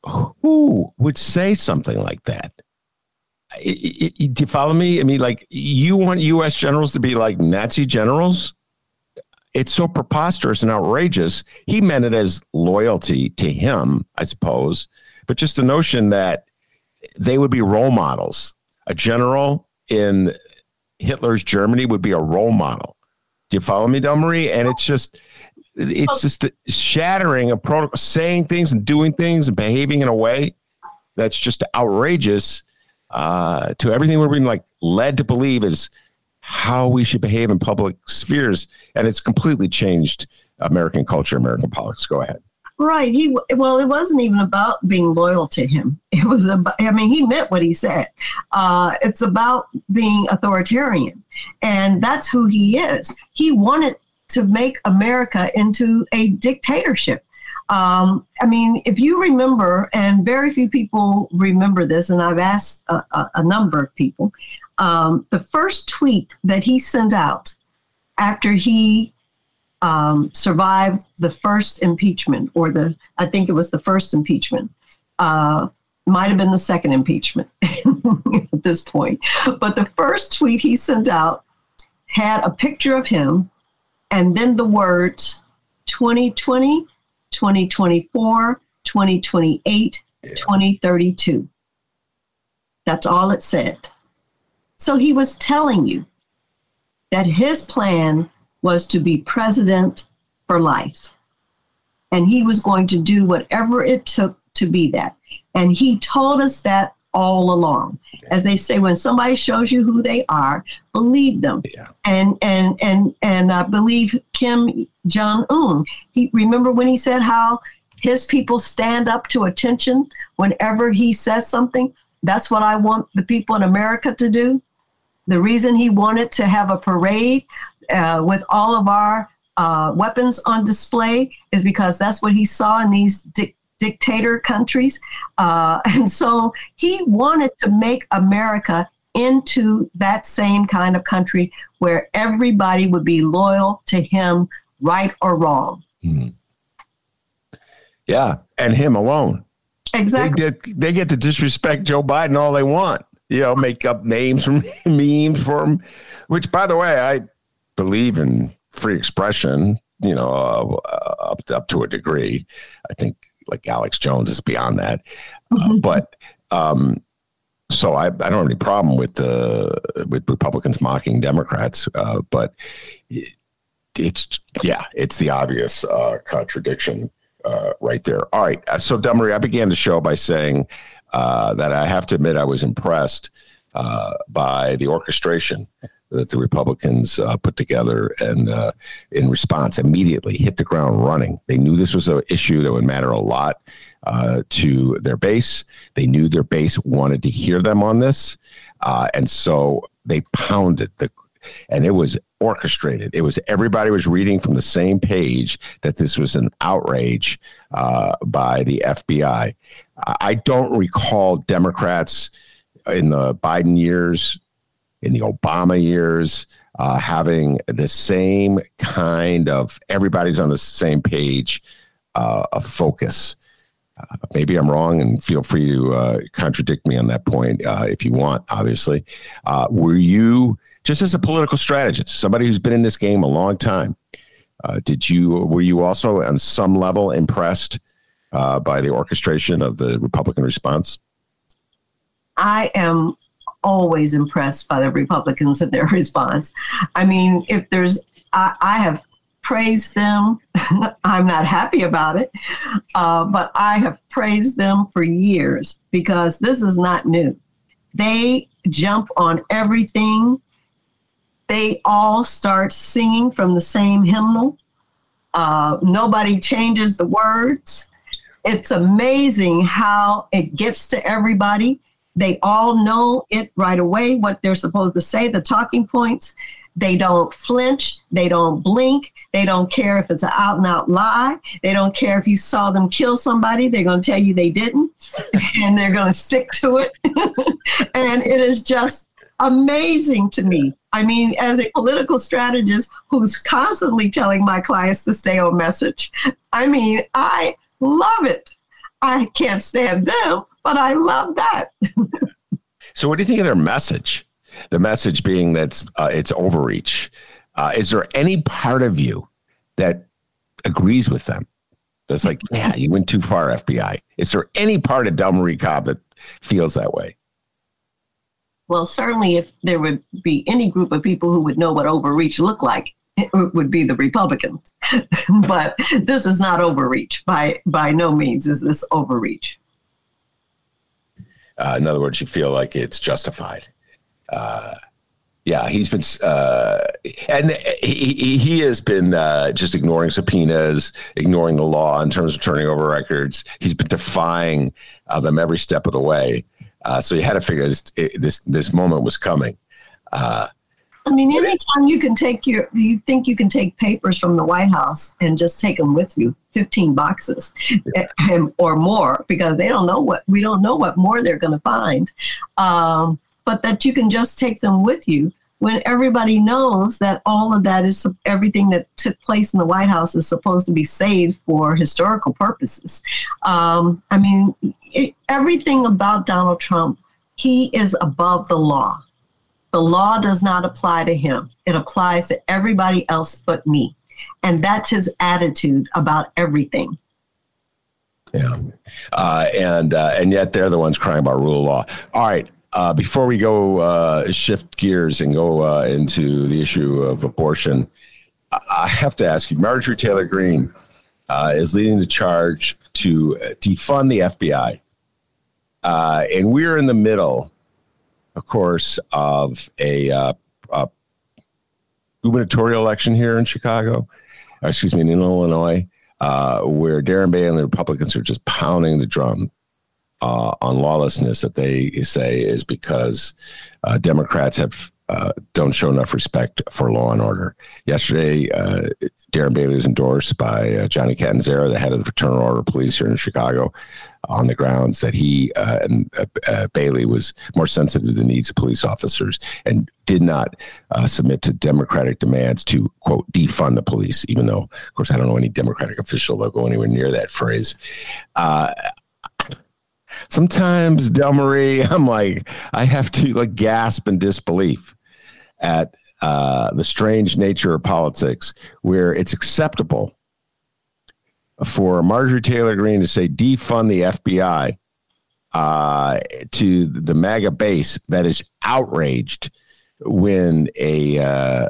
[0.05, 2.52] who would say something like that?
[3.59, 4.99] It, it, do you follow me?
[4.99, 6.55] I mean, like, you want U.S.
[6.55, 8.53] generals to be like Nazi generals?
[9.53, 11.43] It's so preposterous and outrageous.
[11.67, 14.87] He meant it as loyalty to him, I suppose,
[15.27, 16.45] but just the notion that
[17.19, 18.55] they would be role models.
[18.87, 20.33] A general in
[20.99, 22.97] Hitler's Germany would be a role model.
[23.49, 24.51] Do you follow me, Delmarie?
[24.51, 25.19] And it's just,
[25.75, 30.55] it's just shattering a protocol, saying things and doing things and behaving in a way
[31.15, 32.63] that's just outrageous
[33.13, 35.89] uh, to everything we're being like led to believe is
[36.41, 40.27] how we should behave in public spheres, and it's completely changed
[40.59, 42.05] American culture, American politics.
[42.05, 42.41] Go ahead.
[42.79, 43.13] Right.
[43.13, 45.99] He well, it wasn't even about being loyal to him.
[46.11, 46.75] It was about.
[46.79, 48.07] I mean, he meant what he said.
[48.51, 51.23] Uh, it's about being authoritarian,
[51.61, 53.15] and that's who he is.
[53.31, 53.95] He wanted
[54.29, 57.25] to make America into a dictatorship.
[57.73, 62.83] Um, I mean, if you remember, and very few people remember this, and I've asked
[62.87, 64.31] a, a, a number of people,
[64.77, 67.55] um, the first tweet that he sent out
[68.19, 69.11] after he
[69.81, 74.69] um, survived the first impeachment, or the, I think it was the first impeachment,
[75.17, 75.67] uh,
[76.05, 79.19] might have been the second impeachment at this point.
[79.59, 81.43] But the first tweet he sent out
[82.05, 83.49] had a picture of him
[84.11, 85.41] and then the words
[85.87, 86.85] 2020
[87.33, 90.33] 2024, 2028, yeah.
[90.33, 91.49] 2032.
[92.85, 93.89] That's all it said.
[94.77, 96.05] So he was telling you
[97.11, 98.29] that his plan
[98.61, 100.07] was to be president
[100.47, 101.13] for life.
[102.11, 105.15] And he was going to do whatever it took to be that.
[105.55, 107.99] And he told us that all along.
[108.31, 111.61] As they say, when somebody shows you who they are, believe them.
[111.73, 111.89] Yeah.
[112.05, 115.85] And and and and uh, believe Kim Jong Un.
[116.11, 117.59] He remember when he said how
[118.01, 121.93] his people stand up to attention whenever he says something.
[122.23, 124.61] That's what I want the people in America to do.
[125.27, 127.45] The reason he wanted to have a parade
[127.89, 132.81] uh, with all of our uh, weapons on display is because that's what he saw
[132.81, 135.01] in these di- dictator countries.
[135.37, 142.09] Uh, and so he wanted to make America into that same kind of country where
[142.13, 144.47] everybody would be loyal to him,
[144.81, 145.83] right or wrong.
[146.03, 146.29] Mm-hmm.
[148.07, 149.45] Yeah, and him alone.
[149.93, 150.43] Exactly.
[150.43, 153.05] They get, they get to disrespect Joe Biden all they want.
[153.29, 155.83] You know, make up names from memes for him,
[156.27, 157.21] which, by the way, I
[157.75, 162.45] believe in free expression, you know, uh, up, up to a degree.
[162.89, 163.15] I think
[163.47, 165.01] like Alex Jones is beyond that.
[165.51, 165.79] Uh, mm-hmm.
[165.79, 166.15] but
[166.51, 167.01] um,
[167.69, 172.53] so I, I don't have any problem with the with Republicans mocking Democrats, uh, but
[173.09, 173.33] it,
[173.97, 177.09] it's yeah, it's the obvious uh, contradiction
[177.45, 178.21] uh, right there.
[178.33, 180.67] All right, uh, so Delmarie, I began the show by saying
[181.13, 183.29] uh, that I have to admit I was impressed
[184.29, 185.67] by the orchestration
[186.13, 188.71] that the Republicans uh, put together and uh,
[189.11, 191.39] in response immediately hit the ground running.
[191.47, 193.61] They knew this was an issue that would matter a lot
[194.05, 195.65] uh, to their base.
[195.95, 198.37] They knew their base wanted to hear them on this.
[198.81, 201.09] Uh, and so they pounded the,
[201.69, 203.11] and it was orchestrated.
[203.13, 207.39] It was everybody was reading from the same page that this was an outrage
[207.71, 209.55] uh, by the FBI.
[210.19, 212.31] I don't recall Democrats
[212.87, 214.39] in the Biden years
[215.03, 216.47] in the Obama years,
[216.79, 221.61] uh, having the same kind of everybody's on the same page
[222.15, 223.35] uh, of focus.
[223.97, 227.85] Uh, maybe I'm wrong, and feel free to uh, contradict me on that point uh,
[227.87, 228.43] if you want.
[228.49, 229.05] Obviously,
[229.45, 233.27] uh, were you just as a political strategist, somebody who's been in this game a
[233.27, 233.95] long time,
[234.83, 237.79] did you were you also on some level impressed
[238.31, 240.97] by the orchestration of the Republican response?
[242.35, 243.15] I am
[243.63, 246.53] always impressed by the Republicans and their response.
[246.95, 247.99] I mean, if there's,
[248.31, 249.03] I, I have
[249.43, 250.39] praised them.
[251.03, 252.31] I'm not happy about it,
[252.95, 257.37] uh, but I have praised them for years because this is not new.
[257.93, 260.41] They jump on everything.
[261.47, 264.57] They all start singing from the same hymnal.
[265.33, 267.91] Uh, nobody changes the words.
[268.45, 271.81] It's amazing how it gets to everybody.
[272.15, 276.35] They all know it right away, what they're supposed to say, the talking points.
[276.75, 277.99] They don't flinch.
[278.11, 279.13] They don't blink.
[279.31, 281.37] They don't care if it's an out and out lie.
[281.61, 283.67] They don't care if you saw them kill somebody.
[283.67, 284.91] They're going to tell you they didn't,
[285.61, 286.91] and they're going to stick to it.
[287.95, 290.73] and it is just amazing to me.
[290.93, 296.11] I mean, as a political strategist who's constantly telling my clients to stay on message,
[296.51, 298.55] I mean, I love it.
[299.01, 301.69] I can't stand them, but I love that.
[302.93, 304.27] so, what do you think of their message?
[304.69, 307.11] The message being that uh, it's overreach.
[307.55, 309.27] Uh, is there any part of you
[309.77, 310.07] that
[310.65, 311.47] agrees with them?
[312.07, 313.99] That's like, yeah, you went too far, FBI.
[314.17, 315.99] Is there any part of Delmarie Cobb that
[316.41, 317.15] feels that way?
[318.67, 322.39] Well, certainly, if there would be any group of people who would know what overreach
[322.39, 324.73] looked like, it would be the Republicans.
[325.47, 327.25] but this is not overreach.
[327.25, 329.59] By by no means is this overreach.
[331.57, 333.67] Uh, in other words, you feel like it's justified.
[334.29, 334.73] Uh,
[335.45, 336.87] yeah, he's been, uh,
[337.27, 342.41] and he, he has been uh, just ignoring subpoenas, ignoring the law in terms of
[342.41, 343.43] turning over records.
[343.59, 344.73] He's been defying
[345.07, 346.45] uh, them every step of the way.
[346.85, 347.81] Uh, so you had to figure this
[348.15, 349.57] this, this moment was coming.
[351.05, 354.43] I mean, anytime you can take your, you think you can take papers from the
[354.43, 357.53] White House and just take them with you, 15 boxes
[357.95, 358.07] yeah.
[358.31, 361.51] and, or more, because they don't know what, we don't know what more they're going
[361.51, 362.11] to find.
[362.57, 367.55] Um, but that you can just take them with you when everybody knows that all
[367.55, 370.83] of that is everything that took place in the White House is supposed to be
[370.83, 373.01] saved for historical purposes.
[373.43, 374.53] Um, I mean,
[374.91, 376.99] it, everything about Donald Trump,
[377.35, 379.03] he is above the law.
[379.73, 383.97] The law does not apply to him, it applies to everybody else but me.
[384.43, 386.97] And that's his attitude about everything.
[388.33, 388.59] Yeah,
[389.13, 391.85] uh, and uh, and yet they're the ones crying about rule of law.
[392.13, 397.01] All right, uh, before we go uh, shift gears and go uh, into the issue
[397.01, 397.89] of abortion,
[398.51, 400.73] I have to ask you, Marjorie Taylor Greene
[401.29, 404.79] uh, is leading the charge to defund the FBI,
[406.31, 407.52] and we're in the middle
[408.35, 410.33] of course, of a, uh,
[410.71, 410.89] a
[412.23, 414.07] gubernatorial election here in Chicago,
[414.63, 415.85] uh, excuse me, in Illinois,
[416.19, 419.51] uh, where Darren Bailey and the Republicans are just pounding the drum
[420.21, 423.33] uh, on lawlessness that they say is because
[423.83, 427.57] uh, Democrats have uh, don't show enough respect for law and order.
[427.85, 428.83] Yesterday, uh,
[429.33, 432.97] Darren Bailey was endorsed by Johnny Catanzara, the head of the Fraternal Order of Police
[432.97, 433.73] here in Chicago,
[434.29, 438.23] on the grounds that he uh, and uh, uh, Bailey was more sensitive to the
[438.23, 440.55] needs of police officers and did not
[441.07, 444.25] submit to Democratic demands to quote defund the police.
[444.27, 447.31] Even though, of course, I don't know any Democratic official that'll go anywhere near that
[447.31, 447.75] phrase
[450.29, 454.95] sometimes Delmarie, I'm like, I have to like gasp in disbelief
[455.59, 460.17] at uh, the strange nature of politics where it's acceptable
[461.63, 464.77] for Marjorie Taylor Greene to say defund the FBI
[465.53, 466.19] uh,
[466.51, 469.51] to the MAGA base that is outraged
[469.99, 471.69] when a uh,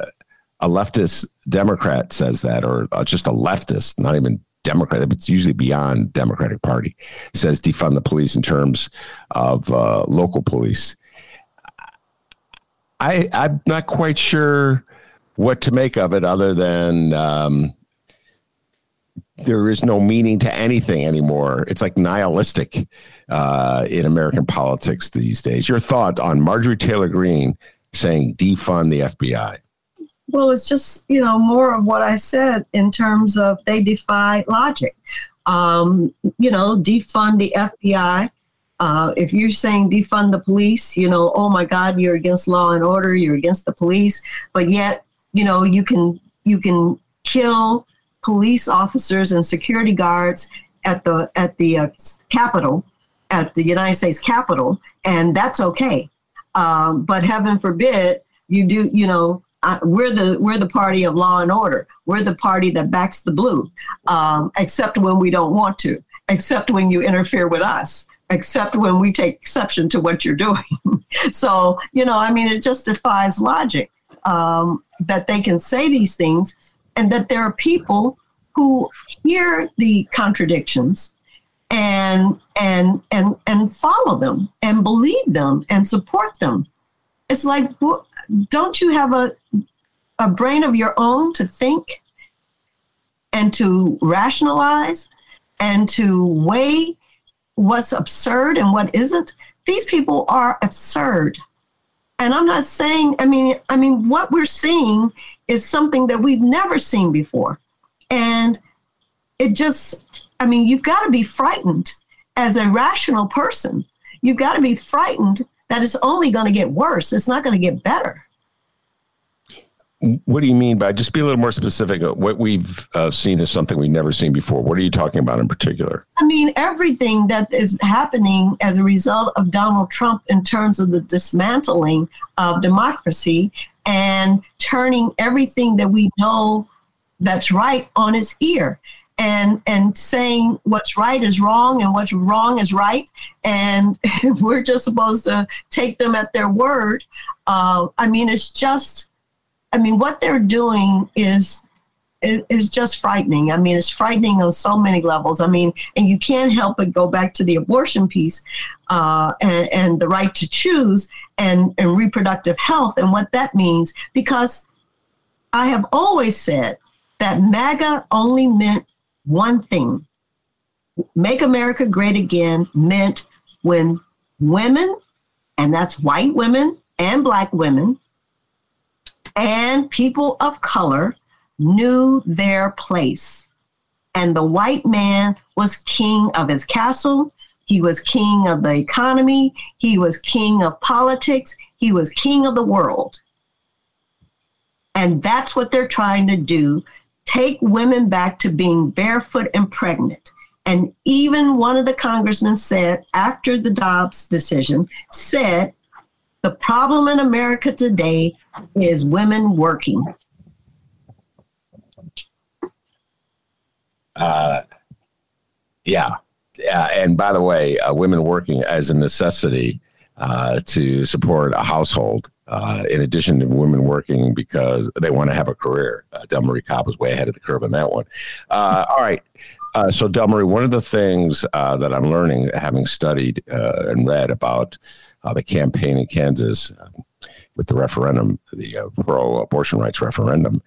[0.61, 5.29] a leftist Democrat says that, or uh, just a leftist, not even Democrat, but it's
[5.29, 6.95] usually beyond Democratic Party,
[7.33, 8.89] says defund the police in terms
[9.31, 10.95] of uh, local police.
[12.99, 14.85] I, I'm not quite sure
[15.35, 17.73] what to make of it other than um,
[19.37, 21.65] there is no meaning to anything anymore.
[21.67, 22.87] It's like nihilistic
[23.29, 25.67] uh, in American politics these days.
[25.67, 27.57] Your thought on Marjorie Taylor Greene
[27.93, 29.57] saying defund the FBI?
[30.29, 34.43] Well, it's just, you know, more of what I said in terms of they defy
[34.47, 34.95] logic.
[35.45, 38.29] Um, you know, defund the FBI.
[38.79, 42.71] Uh, if you're saying defund the police, you know, oh my God, you're against law
[42.71, 44.21] and order, you're against the police,
[44.53, 47.87] but yet, you know, you can you can kill
[48.23, 50.49] police officers and security guards
[50.85, 51.87] at the at the uh,
[52.29, 52.83] Capitol,
[53.29, 56.09] at the United States Capitol, and that's okay.
[56.55, 61.15] Um, but heaven forbid You do, you know, uh, we're the we're the party of
[61.15, 61.87] law and order.
[62.05, 63.71] We're the party that backs the blue,
[64.07, 68.99] um, except when we don't want to, except when you interfere with us, except when
[68.99, 70.63] we take exception to what you're doing.
[71.31, 73.89] so you know, I mean, it just defies logic
[74.25, 76.55] um, that they can say these things,
[76.95, 78.17] and that there are people
[78.55, 78.89] who
[79.23, 81.13] hear the contradictions
[81.69, 86.67] and and and and follow them and believe them and support them.
[87.29, 87.71] It's like,
[88.49, 89.35] don't you have a
[90.19, 92.01] a brain of your own to think
[93.33, 95.09] and to rationalize
[95.59, 96.95] and to weigh
[97.55, 99.33] what's absurd and what isn't?
[99.65, 101.37] These people are absurd.
[102.19, 105.11] And I'm not saying, I mean, I mean, what we're seeing
[105.47, 107.59] is something that we've never seen before.
[108.09, 108.59] And
[109.39, 111.93] it just, I mean, you've got to be frightened
[112.37, 113.85] as a rational person.
[114.21, 117.13] You've got to be frightened that it's only going to get worse.
[117.13, 118.23] It's not going to get better.
[120.25, 122.01] What do you mean by just be a little more specific?
[122.01, 124.61] What we've uh, seen is something we've never seen before.
[124.61, 126.05] What are you talking about in particular?
[126.17, 130.91] I mean, everything that is happening as a result of Donald Trump in terms of
[130.91, 133.49] the dismantling of democracy
[133.85, 136.67] and turning everything that we know
[137.19, 138.79] that's right on its ear
[139.19, 143.09] and and saying what's right is wrong and what's wrong is right
[143.43, 143.99] and
[144.41, 147.03] we're just supposed to take them at their word
[147.45, 149.07] uh, i mean it's just
[149.73, 151.67] I mean, what they're doing is
[152.21, 153.51] is just frightening.
[153.51, 155.41] I mean, it's frightening on so many levels.
[155.41, 158.45] I mean, and you can't help but go back to the abortion piece
[158.89, 163.93] uh, and, and the right to choose and, and reproductive health and what that means,
[164.13, 164.67] because
[165.51, 166.77] I have always said
[167.19, 168.85] that MAGA only meant
[169.25, 170.05] one thing
[171.15, 173.25] make America great again meant
[173.61, 173.99] when
[174.39, 174.95] women,
[175.57, 177.99] and that's white women and black women,
[179.35, 181.15] and people of color
[181.59, 183.47] knew their place.
[184.15, 187.33] And the white man was king of his castle.
[187.73, 189.51] He was king of the economy.
[189.79, 191.57] He was king of politics.
[191.77, 193.19] He was king of the world.
[194.93, 196.83] And that's what they're trying to do
[197.25, 200.33] take women back to being barefoot and pregnant.
[200.67, 205.73] And even one of the congressmen said after the Dobbs decision, said
[206.43, 208.35] the problem in America today
[208.75, 210.13] is women working.
[214.15, 214.61] Uh,
[215.85, 216.17] yeah.
[216.63, 216.85] Yeah.
[216.87, 219.79] And by the way, uh, women working as a necessity
[220.17, 225.35] uh, to support a household, uh, in addition to women working because they want to
[225.35, 226.05] have a career.
[226.13, 228.05] Uh, Delmarie Cobb was way ahead of the curve on that one.
[228.49, 229.21] Uh, all right.
[229.75, 234.05] Uh, so, Delmarie, one of the things uh, that I'm learning, having studied uh, and
[234.07, 234.77] read about
[235.23, 237.03] uh, the campaign in Kansas um,
[237.55, 240.61] with the referendum, the uh, pro abortion rights referendum,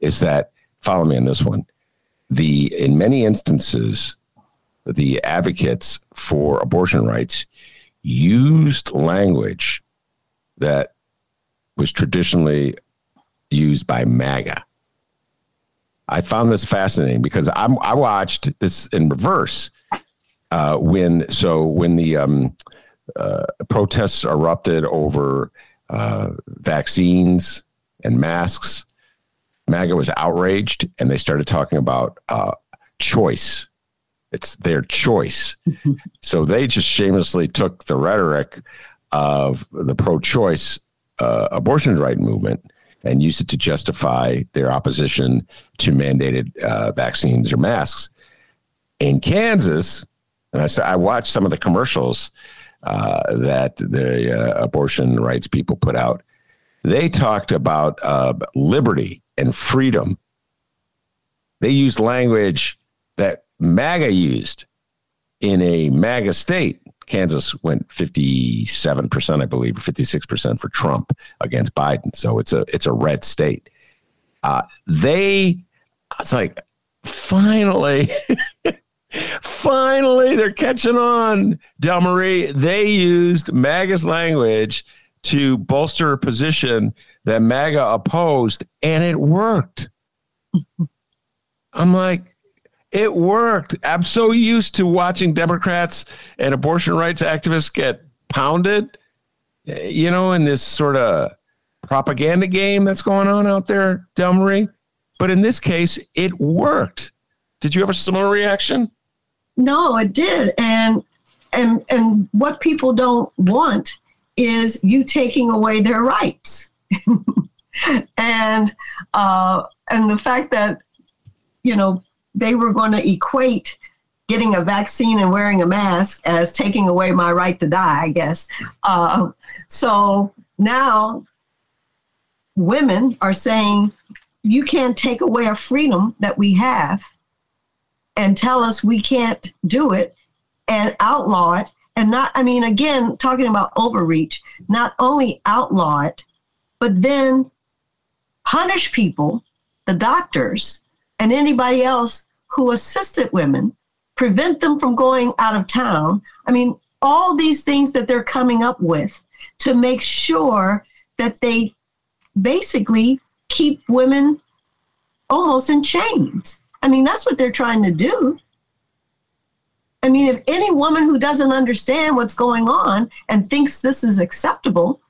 [0.00, 1.66] is that, follow me on this one,
[2.30, 4.16] the in many instances,
[4.86, 7.46] the advocates for abortion rights
[8.02, 9.82] used language
[10.58, 10.94] that
[11.76, 12.74] was traditionally
[13.50, 14.64] used by MAGA.
[16.08, 19.70] I found this fascinating because I'm, I watched this in reverse
[20.52, 22.56] uh, when so when the um,
[23.16, 25.50] uh, protests erupted over
[25.90, 27.64] uh, vaccines
[28.04, 28.86] and masks.
[29.68, 32.52] MAGA was outraged, and they started talking about uh,
[32.98, 33.68] choice.
[34.36, 35.56] It's their choice.
[36.22, 38.60] so they just shamelessly took the rhetoric
[39.12, 40.78] of the pro-choice
[41.20, 42.70] uh, abortion right movement
[43.02, 48.10] and used it to justify their opposition to mandated uh, vaccines or masks.
[49.00, 50.04] In Kansas,
[50.52, 52.30] and I, I watched some of the commercials
[52.82, 56.22] uh, that the uh, abortion rights people put out.
[56.84, 60.18] They talked about uh, liberty and freedom.
[61.60, 62.78] They used language
[63.16, 64.66] that MAGA used
[65.40, 66.80] in a MAGA state.
[67.06, 72.14] Kansas went 57%, I believe, or 56% for Trump against Biden.
[72.16, 73.70] So it's a it's a red state.
[74.42, 75.58] Uh, they,
[76.20, 76.60] it's like,
[77.04, 78.10] finally,
[79.42, 81.58] finally, they're catching on.
[81.80, 84.84] Delmarie, they used MAGA's language
[85.24, 86.94] to bolster a position
[87.24, 89.90] that MAGA opposed, and it worked.
[91.72, 92.35] I'm like,
[92.96, 93.76] it worked.
[93.84, 96.06] I'm so used to watching Democrats
[96.38, 98.96] and abortion rights activists get pounded,
[99.64, 101.32] you know, in this sort of
[101.82, 104.72] propaganda game that's going on out there, Delmarie.
[105.18, 107.12] But in this case, it worked.
[107.60, 108.90] Did you have a similar reaction?
[109.58, 110.54] No, it did.
[110.56, 111.02] And
[111.52, 113.90] and and what people don't want
[114.38, 116.70] is you taking away their rights.
[118.16, 118.74] and
[119.12, 120.78] uh, and the fact that
[121.62, 122.02] you know
[122.36, 123.78] they were going to equate
[124.28, 128.08] getting a vaccine and wearing a mask as taking away my right to die, I
[128.10, 128.48] guess.
[128.82, 129.30] Uh,
[129.68, 131.24] so now
[132.56, 133.92] women are saying
[134.42, 137.04] you can't take away a freedom that we have
[138.16, 140.14] and tell us we can't do it
[140.68, 146.24] and outlaw it and not i mean again talking about overreach not only outlaw it
[146.78, 147.50] but then
[148.44, 149.44] punish people
[149.86, 150.80] the doctors
[151.18, 152.25] and anybody else
[152.56, 153.76] who assisted women
[154.16, 156.22] prevent them from going out of town.
[156.46, 159.22] I mean all these things that they're coming up with
[159.60, 160.84] to make sure
[161.18, 161.74] that they
[162.40, 164.40] basically keep women
[165.30, 166.62] almost in chains.
[166.82, 168.38] I mean that's what they're trying to do.
[170.02, 174.20] I mean, if any woman who doesn't understand what's going on and thinks this is
[174.20, 175.00] acceptable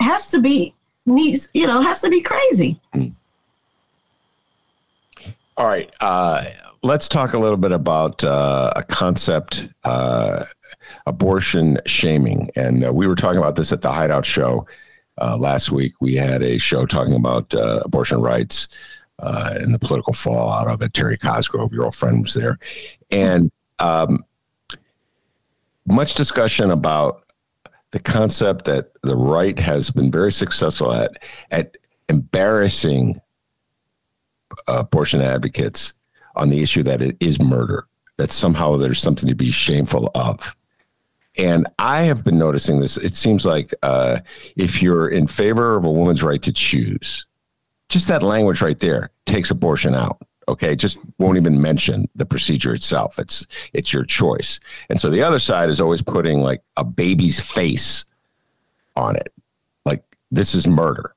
[0.00, 0.74] has to be
[1.06, 2.80] needs, you know, has to be crazy.
[2.94, 3.14] Mm.
[5.58, 5.90] All right.
[6.00, 6.44] Uh,
[6.82, 10.44] let's talk a little bit about uh, a concept, uh,
[11.06, 12.50] abortion shaming.
[12.56, 14.66] And uh, we were talking about this at the Hideout Show
[15.20, 15.94] uh, last week.
[16.00, 18.68] We had a show talking about uh, abortion rights
[19.18, 20.92] and the political fallout of it.
[20.92, 22.58] Terry Cosgrove, your old friend, was there.
[23.10, 24.24] And um,
[25.86, 27.24] much discussion about
[27.92, 31.76] the concept that the right has been very successful at at
[32.08, 33.20] embarrassing
[34.68, 35.92] abortion advocates
[36.34, 37.86] on the issue that it is murder
[38.18, 40.54] that somehow there's something to be shameful of.
[41.38, 44.20] And i have been noticing this it seems like uh,
[44.56, 47.26] if you're in favor of a woman's right to choose
[47.90, 50.76] just that language right there takes abortion out okay?
[50.76, 53.18] Just won't even mention the procedure itself.
[53.18, 54.60] It's it's your choice.
[54.90, 58.04] And so the other side is always putting like a baby's face
[58.94, 59.32] on it.
[59.84, 61.15] Like this is murder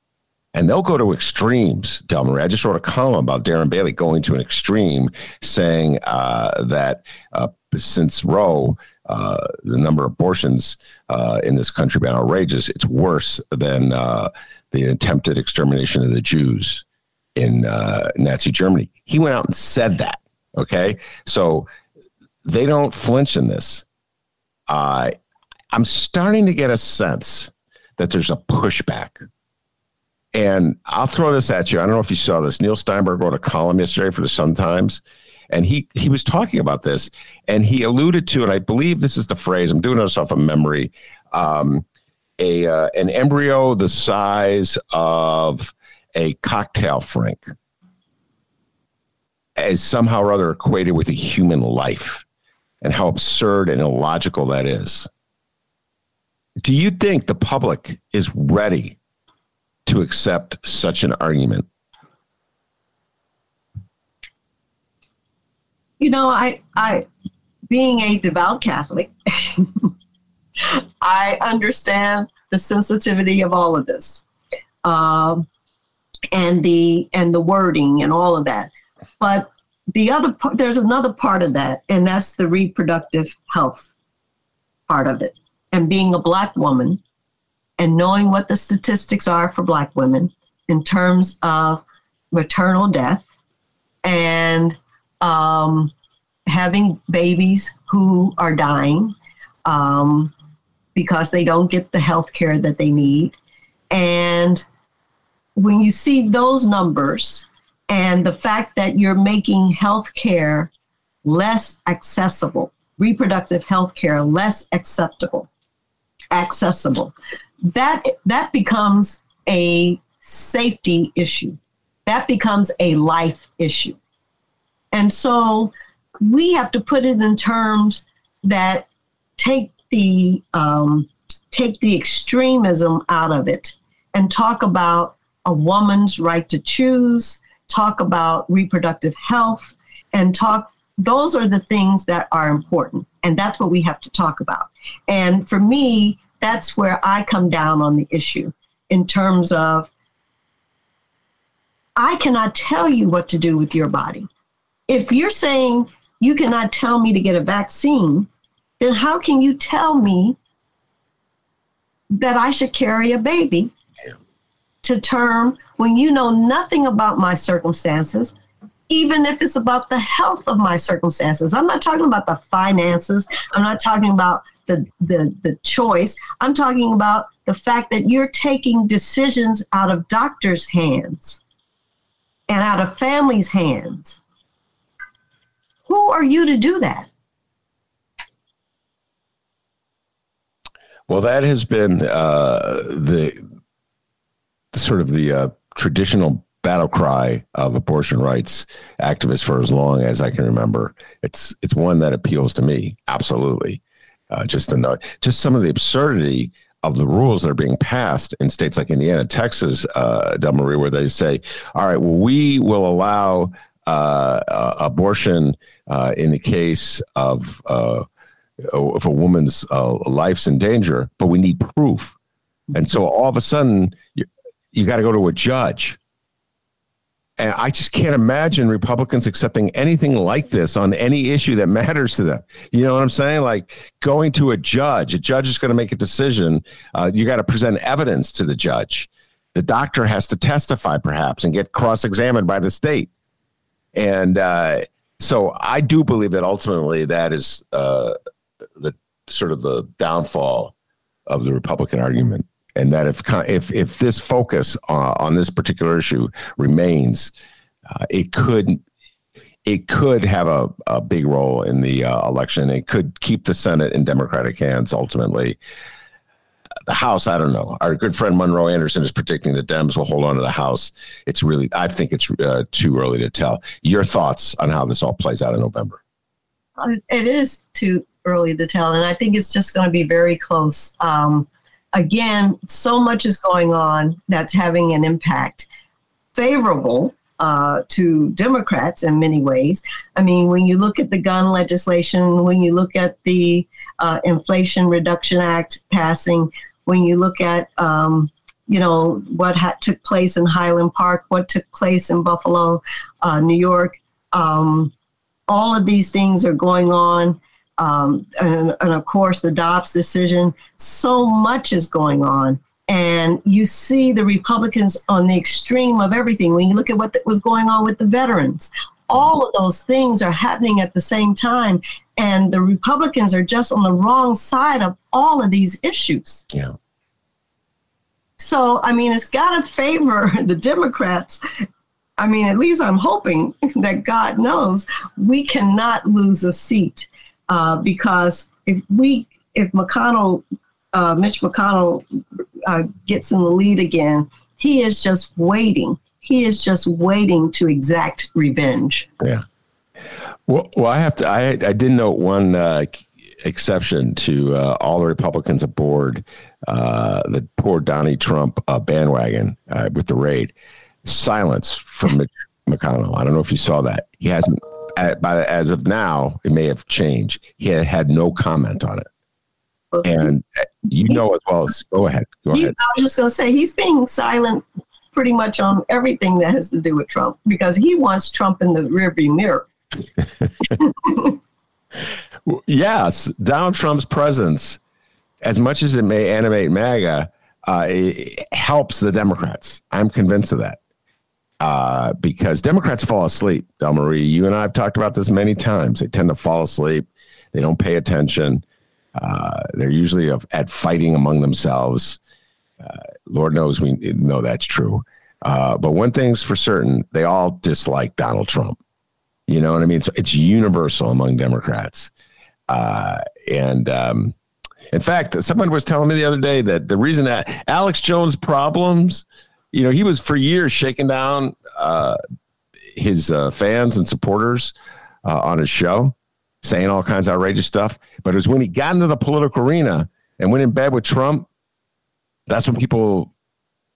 [0.54, 4.22] and they'll go to extremes Delmarie i just wrote a column about darren bailey going
[4.22, 5.10] to an extreme
[5.42, 8.76] saying uh, that uh, since roe
[9.06, 10.78] uh, the number of abortions
[11.08, 14.28] uh, in this country been outrageous it's worse than uh,
[14.72, 16.84] the attempted extermination of the jews
[17.36, 18.90] in uh, Nazi Germany.
[19.04, 20.20] He went out and said that.
[20.58, 21.68] Okay, so
[22.44, 23.84] they don't flinch in this.
[25.72, 27.52] I'm starting to get a sense
[27.98, 29.28] that there's a pushback.
[30.32, 31.80] And I'll throw this at you.
[31.80, 32.60] I don't know if you saw this.
[32.60, 35.02] Neil Steinberg wrote a column yesterday for the Sun Times,
[35.50, 37.10] and he he was talking about this,
[37.48, 39.72] and he alluded to, and I believe this is the phrase.
[39.72, 40.92] I'm doing this off of memory.
[41.32, 41.84] Um,
[42.38, 45.74] a uh, an embryo the size of
[46.14, 47.46] a cocktail frank
[49.56, 52.24] is somehow or other equated with a human life
[52.82, 55.06] and how absurd and illogical that is.
[56.62, 58.98] Do you think the public is ready
[59.86, 61.66] to accept such an argument?
[65.98, 67.06] You know, I, I,
[67.68, 69.10] being a devout Catholic,
[71.02, 74.24] I understand the sensitivity of all of this.
[74.84, 75.46] Um,
[76.32, 78.70] and the and the wording and all of that.
[79.18, 79.50] But
[79.94, 83.88] the other part, there's another part of that, and that's the reproductive health
[84.88, 85.34] part of it.
[85.72, 87.02] And being a black woman
[87.80, 90.30] and knowing what the statistics are for black women
[90.68, 91.82] in terms of
[92.30, 93.24] maternal death
[94.04, 94.76] and
[95.22, 95.90] um,
[96.46, 99.14] having babies who are dying
[99.64, 100.32] um,
[100.92, 103.34] because they don't get the health care that they need.
[103.90, 104.62] And
[105.54, 107.46] when you see those numbers
[107.88, 110.70] and the fact that you're making health care
[111.24, 115.48] less accessible, reproductive health care less acceptable,
[116.30, 117.14] accessible,
[117.62, 121.56] that that becomes a safety issue.
[122.06, 123.96] That becomes a life issue.
[124.92, 125.72] And so
[126.20, 128.06] we have to put it in terms
[128.44, 128.88] that
[129.36, 131.08] take the um,
[131.50, 133.76] take the extremism out of it
[134.14, 139.76] and talk about a woman's right to choose, talk about reproductive health,
[140.12, 140.72] and talk.
[140.98, 143.06] Those are the things that are important.
[143.22, 144.68] And that's what we have to talk about.
[145.08, 148.52] And for me, that's where I come down on the issue
[148.88, 149.90] in terms of
[151.96, 154.26] I cannot tell you what to do with your body.
[154.88, 158.28] If you're saying you cannot tell me to get a vaccine,
[158.78, 160.36] then how can you tell me
[162.10, 163.70] that I should carry a baby
[164.82, 168.34] to term when you know nothing about my circumstances,
[168.88, 171.54] even if it's about the health of my circumstances.
[171.54, 176.16] I'm not talking about the finances, I'm not talking about the, the, the choice.
[176.40, 181.42] I'm talking about the fact that you're taking decisions out of doctors' hands
[182.48, 184.22] and out of families' hands.
[185.88, 187.10] Who are you to do that?
[191.08, 193.44] Well, that has been uh, the
[194.74, 198.66] sort of the uh, traditional battle cry of abortion rights
[199.00, 200.94] activists for as long as I can remember.
[201.24, 203.82] It's it's one that appeals to me absolutely.
[204.30, 206.52] Uh, just know, just some of the absurdity
[206.82, 210.90] of the rules that are being passed in states like Indiana, Texas, uh, Delmarie, where
[210.90, 211.40] they say,
[211.74, 213.52] "All right, well, we will allow
[213.86, 215.56] uh, uh abortion
[215.88, 218.04] uh, in the case of." Uh,
[218.72, 222.14] if a woman's uh, life's in danger, but we need proof.
[222.74, 224.24] And so all of a sudden, you,
[224.72, 225.98] you got to go to a judge.
[227.40, 232.14] And I just can't imagine Republicans accepting anything like this on any issue that matters
[232.16, 232.42] to them.
[232.70, 233.40] You know what I'm saying?
[233.40, 236.62] Like going to a judge, a judge is going to make a decision.
[236.94, 239.08] Uh, you got to present evidence to the judge.
[239.54, 243.08] The doctor has to testify, perhaps, and get cross examined by the state.
[243.94, 244.82] And uh,
[245.18, 248.14] so I do believe that ultimately that is uh,
[248.76, 248.94] the
[249.28, 250.76] sort of the downfall
[251.26, 252.46] of the Republican argument,
[252.76, 257.32] and that if if if this focus uh, on this particular issue remains,
[257.88, 258.80] uh, it could
[259.64, 262.70] it could have a, a big role in the uh, election.
[262.70, 265.58] It could keep the Senate in Democratic hands ultimately.
[266.86, 267.76] The House, I don't know.
[267.80, 270.92] Our good friend Monroe Anderson is predicting the Dems will hold on to the House.
[271.26, 273.62] It's really, I think it's uh, too early to tell.
[273.82, 276.02] Your thoughts on how this all plays out in November?
[276.76, 278.94] Uh, it is too early to tell.
[278.94, 280.96] And I think it's just going to be very close.
[281.00, 281.46] Um,
[281.92, 285.68] again, so much is going on that's having an impact
[286.34, 289.82] favorable uh, to Democrats in many ways.
[290.16, 293.66] I mean, when you look at the gun legislation, when you look at the
[293.98, 296.52] uh, Inflation Reduction Act passing,
[296.84, 298.30] when you look at um,
[298.68, 302.82] you know what ha- took place in Highland Park, what took place in Buffalo,
[303.22, 303.98] uh, New York.
[304.32, 304.92] Um,
[305.48, 307.40] all of these things are going on
[307.80, 310.54] um, and, and of course the Dobbs decision.
[310.76, 312.60] So much is going on.
[312.88, 316.54] And you see the Republicans on the extreme of everything.
[316.54, 318.70] When you look at what was going on with the veterans,
[319.08, 321.80] all of those things are happening at the same time.
[322.18, 326.46] And the Republicans are just on the wrong side of all of these issues.
[326.52, 326.74] Yeah.
[328.38, 331.40] So, I mean, it's got to favor the Democrats.
[332.18, 337.08] I mean, at least I'm hoping that God knows we cannot lose a seat
[337.50, 340.42] uh, because if we if McConnell,
[340.92, 342.04] uh, Mitch McConnell,
[342.66, 345.98] uh, gets in the lead again, he is just waiting.
[346.20, 349.10] He is just waiting to exact revenge.
[349.22, 349.42] Yeah.
[350.46, 351.28] Well, well, I have to.
[351.28, 352.84] I I did note one uh,
[353.44, 356.24] exception to uh, all the Republicans aboard
[356.68, 360.52] uh, the poor Donnie Trump uh, bandwagon uh, with the raid.
[361.04, 362.30] Silence from Mitch
[362.68, 363.16] McConnell.
[363.16, 364.08] I don't know if you saw that.
[364.18, 364.60] He hasn't
[365.00, 367.46] at, by, as of now, it may have changed.
[367.56, 369.06] He had, had no comment on it.
[370.04, 370.44] and
[370.88, 372.26] you know as well as go ahead.
[372.44, 372.74] Go ahead.
[372.78, 374.64] I was just going to say he's being silent
[375.10, 378.72] pretty much on everything that has to do with Trump because he wants Trump in
[378.72, 379.66] the rearview mirror.
[382.66, 384.78] yes, Donald Trump's presence,
[385.42, 387.32] as much as it may animate MAGA,
[387.66, 387.88] uh,
[388.52, 389.82] helps the Democrats.
[389.90, 390.80] I'm convinced of that
[391.60, 393.66] uh, because Democrats fall asleep.
[393.78, 396.00] Delmarie, you and I have talked about this many times.
[396.00, 397.06] They tend to fall asleep.
[397.52, 398.64] They don't pay attention.
[399.14, 402.20] Uh, they're usually at fighting among themselves.
[402.82, 402.96] Uh,
[403.26, 405.04] Lord knows we know that's true.
[405.42, 408.82] Uh, but one thing's for certain: they all dislike Donald Trump.
[409.46, 410.00] You know what I mean?
[410.00, 412.10] So it's universal among Democrats.
[412.68, 414.34] Uh, and um,
[414.92, 418.36] in fact, someone was telling me the other day that the reason that Alex Jones'
[418.36, 419.26] problems
[419.72, 422.16] you know, he was for years shaking down uh,
[422.96, 424.74] his uh, fans and supporters
[425.24, 426.14] uh, on his show,
[426.62, 427.98] saying all kinds of outrageous stuff.
[428.22, 430.08] But it was when he got into the political arena
[430.38, 431.48] and went in bed with Trump.
[432.46, 433.32] That's when people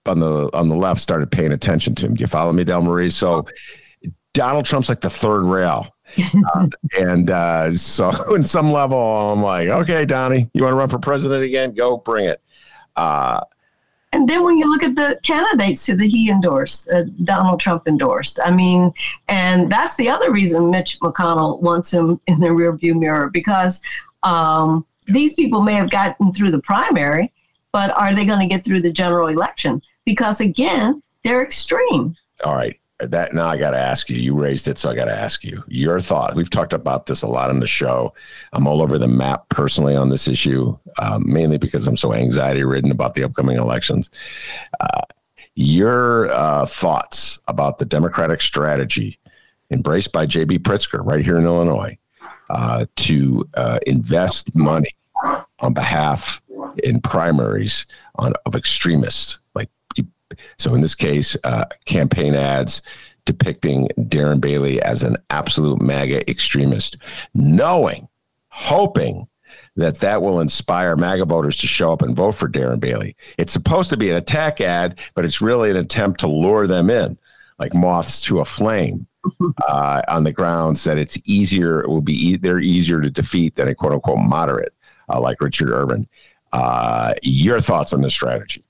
[0.05, 2.13] on the on the left started paying attention to him.
[2.13, 3.11] Do you follow me, Delmarie?
[3.11, 3.45] So
[4.33, 5.87] Donald Trump's like the third rail.
[6.53, 6.67] uh,
[6.97, 10.99] and uh, so, in some level, I'm like, okay, Donnie, you want to run for
[10.99, 11.73] president again?
[11.73, 12.41] Go bring it.
[12.95, 13.41] Uh,
[14.15, 18.39] and then when you look at the candidates that he endorsed, uh, Donald Trump endorsed,
[18.41, 18.93] I mean,
[19.27, 23.81] and that's the other reason Mitch McConnell wants him in the rearview mirror because
[24.23, 27.33] um, these people may have gotten through the primary,
[27.73, 29.81] but are they going to get through the general election?
[30.05, 32.15] Because again, they're extreme.
[32.45, 32.79] All right.
[32.99, 34.17] That now I got to ask you.
[34.17, 36.35] You raised it, so I got to ask you your thought.
[36.35, 38.13] We've talked about this a lot on the show.
[38.53, 42.63] I'm all over the map personally on this issue, um, mainly because I'm so anxiety
[42.63, 44.11] ridden about the upcoming elections.
[44.79, 45.01] Uh,
[45.55, 49.19] your uh, thoughts about the Democratic strategy
[49.71, 50.59] embraced by J.B.
[50.59, 51.97] Pritzker right here in Illinois
[52.49, 54.89] uh, to uh, invest money
[55.59, 56.41] on behalf
[56.83, 57.85] in primaries
[58.15, 59.39] on, of extremists
[60.57, 62.81] so in this case, uh, campaign ads
[63.25, 66.97] depicting Darren Bailey as an absolute MAGA extremist,
[67.33, 68.07] knowing,
[68.49, 69.27] hoping
[69.75, 73.15] that that will inspire MAGA voters to show up and vote for Darren Bailey.
[73.37, 76.89] It's supposed to be an attack ad, but it's really an attempt to lure them
[76.89, 77.17] in,
[77.59, 79.07] like moths to a flame.
[79.67, 83.55] Uh, on the grounds that it's easier, it will be e- they're easier to defeat
[83.55, 84.71] than a quote unquote moderate
[85.09, 86.07] uh, like Richard Irvin.
[86.53, 88.63] Uh, your thoughts on this strategy?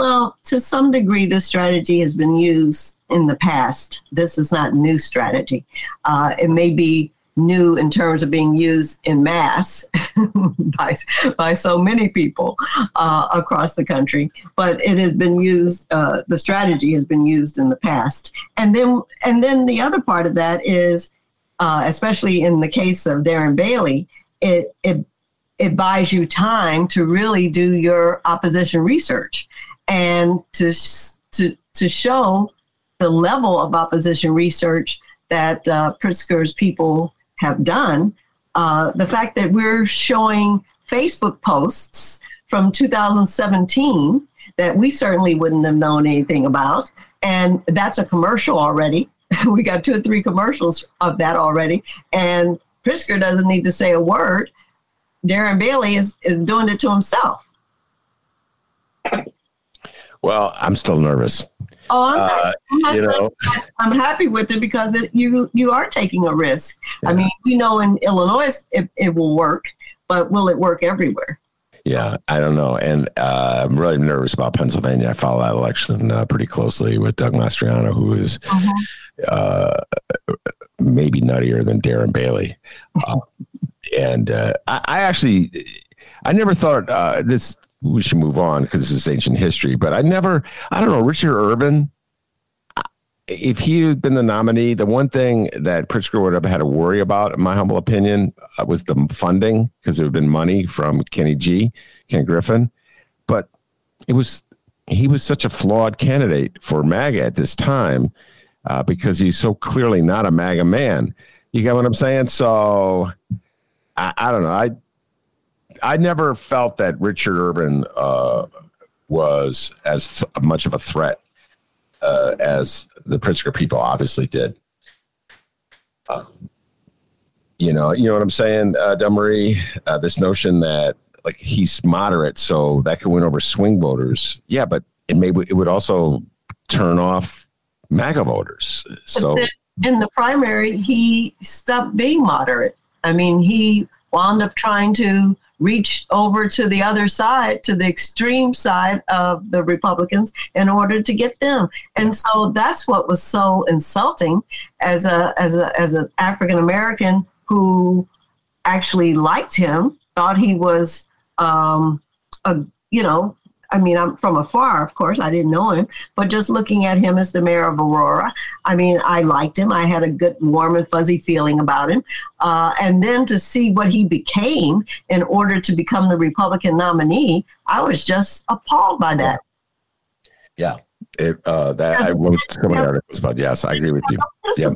[0.00, 4.00] Well, to some degree, this strategy has been used in the past.
[4.10, 5.66] This is not new strategy.
[6.06, 9.84] Uh, it may be new in terms of being used in mass
[10.78, 10.94] by,
[11.36, 12.56] by so many people
[12.96, 15.86] uh, across the country, but it has been used.
[15.92, 20.00] Uh, the strategy has been used in the past, and then and then the other
[20.00, 21.12] part of that is,
[21.58, 24.08] uh, especially in the case of Darren Bailey,
[24.40, 25.04] it it
[25.58, 29.46] it buys you time to really do your opposition research
[29.90, 30.72] and to
[31.32, 32.50] to to show
[32.98, 38.14] the level of opposition research that uh, Pritzker's people have done.
[38.54, 44.26] Uh, the fact that we're showing Facebook posts from 2017
[44.56, 46.90] that we certainly wouldn't have known anything about,
[47.22, 49.08] and that's a commercial already.
[49.46, 51.82] we got two or three commercials of that already,
[52.12, 54.50] and Pritzker doesn't need to say a word.
[55.26, 57.46] Darren Bailey is, is doing it to himself.
[60.22, 61.44] Well, I'm still nervous.
[61.88, 62.52] Oh, I'm, uh,
[62.84, 63.30] I'm, you know.
[63.78, 66.78] I'm happy with it because it, you you are taking a risk.
[67.02, 67.10] Yeah.
[67.10, 69.72] I mean, we know in Illinois it, it will work,
[70.08, 71.40] but will it work everywhere?
[71.86, 75.08] Yeah, I don't know, and uh, I'm really nervous about Pennsylvania.
[75.08, 78.38] I follow that election uh, pretty closely with Doug Mastriano, who is,
[79.26, 79.80] uh-huh.
[80.78, 82.54] maybe nuttier than Darren Bailey,
[83.06, 83.20] uh,
[83.96, 85.64] and uh, I, I, actually,
[86.26, 89.74] I never thought uh, this we should move on because this is ancient history.
[89.74, 91.90] But I never, I don't know, Richard Irvin.
[93.26, 96.66] If he had been the nominee, the one thing that Pritzker would have had to
[96.66, 100.66] worry about, in my humble opinion, uh, was the funding because there had been money
[100.66, 101.72] from Kenny G,
[102.08, 102.70] Ken Griffin.
[103.28, 103.48] But
[104.08, 104.44] it was
[104.88, 108.12] he was such a flawed candidate for MAGA at this time
[108.64, 111.14] uh, because he's so clearly not a MAGA man.
[111.52, 112.26] You get what I'm saying?
[112.26, 113.12] So
[113.96, 114.50] I, I don't know.
[114.50, 114.70] I
[115.82, 118.46] I never felt that Richard Irvin uh,
[119.08, 121.20] was as th- much of a threat
[122.02, 124.56] uh, as the Pritzker people obviously did.
[126.08, 126.24] Uh,
[127.58, 128.96] you know, you know what I'm saying, uh?
[129.86, 134.40] Uh, this notion that like he's moderate, so that could win over swing voters.
[134.46, 136.22] Yeah, but it may it would also
[136.68, 137.48] turn off
[137.90, 138.86] MAGA voters.
[139.04, 139.36] So
[139.84, 142.76] in the primary, he stopped being moderate.
[143.04, 147.86] I mean, he wound up trying to reach over to the other side, to the
[147.86, 151.68] extreme side of the Republicans in order to get them.
[151.96, 154.42] And so that's what was so insulting
[154.80, 158.08] as a as a as an African American who
[158.64, 161.08] actually liked him, thought he was
[161.38, 162.02] um,
[162.44, 163.36] a you know
[163.72, 166.98] I mean, I'm from afar, of course, I didn't know him, but just looking at
[166.98, 168.32] him as the mayor of Aurora,
[168.64, 169.72] I mean, I liked him.
[169.72, 172.02] I had a good, warm, and fuzzy feeling about him.
[172.40, 177.44] Uh, and then to see what he became in order to become the Republican nominee,
[177.66, 179.40] I was just appalled by that.
[180.56, 180.78] Yeah.
[181.18, 183.36] It, uh, that I wrote so many articles about.
[183.36, 184.18] Yes, I agree with you.
[184.44, 184.70] No yeah.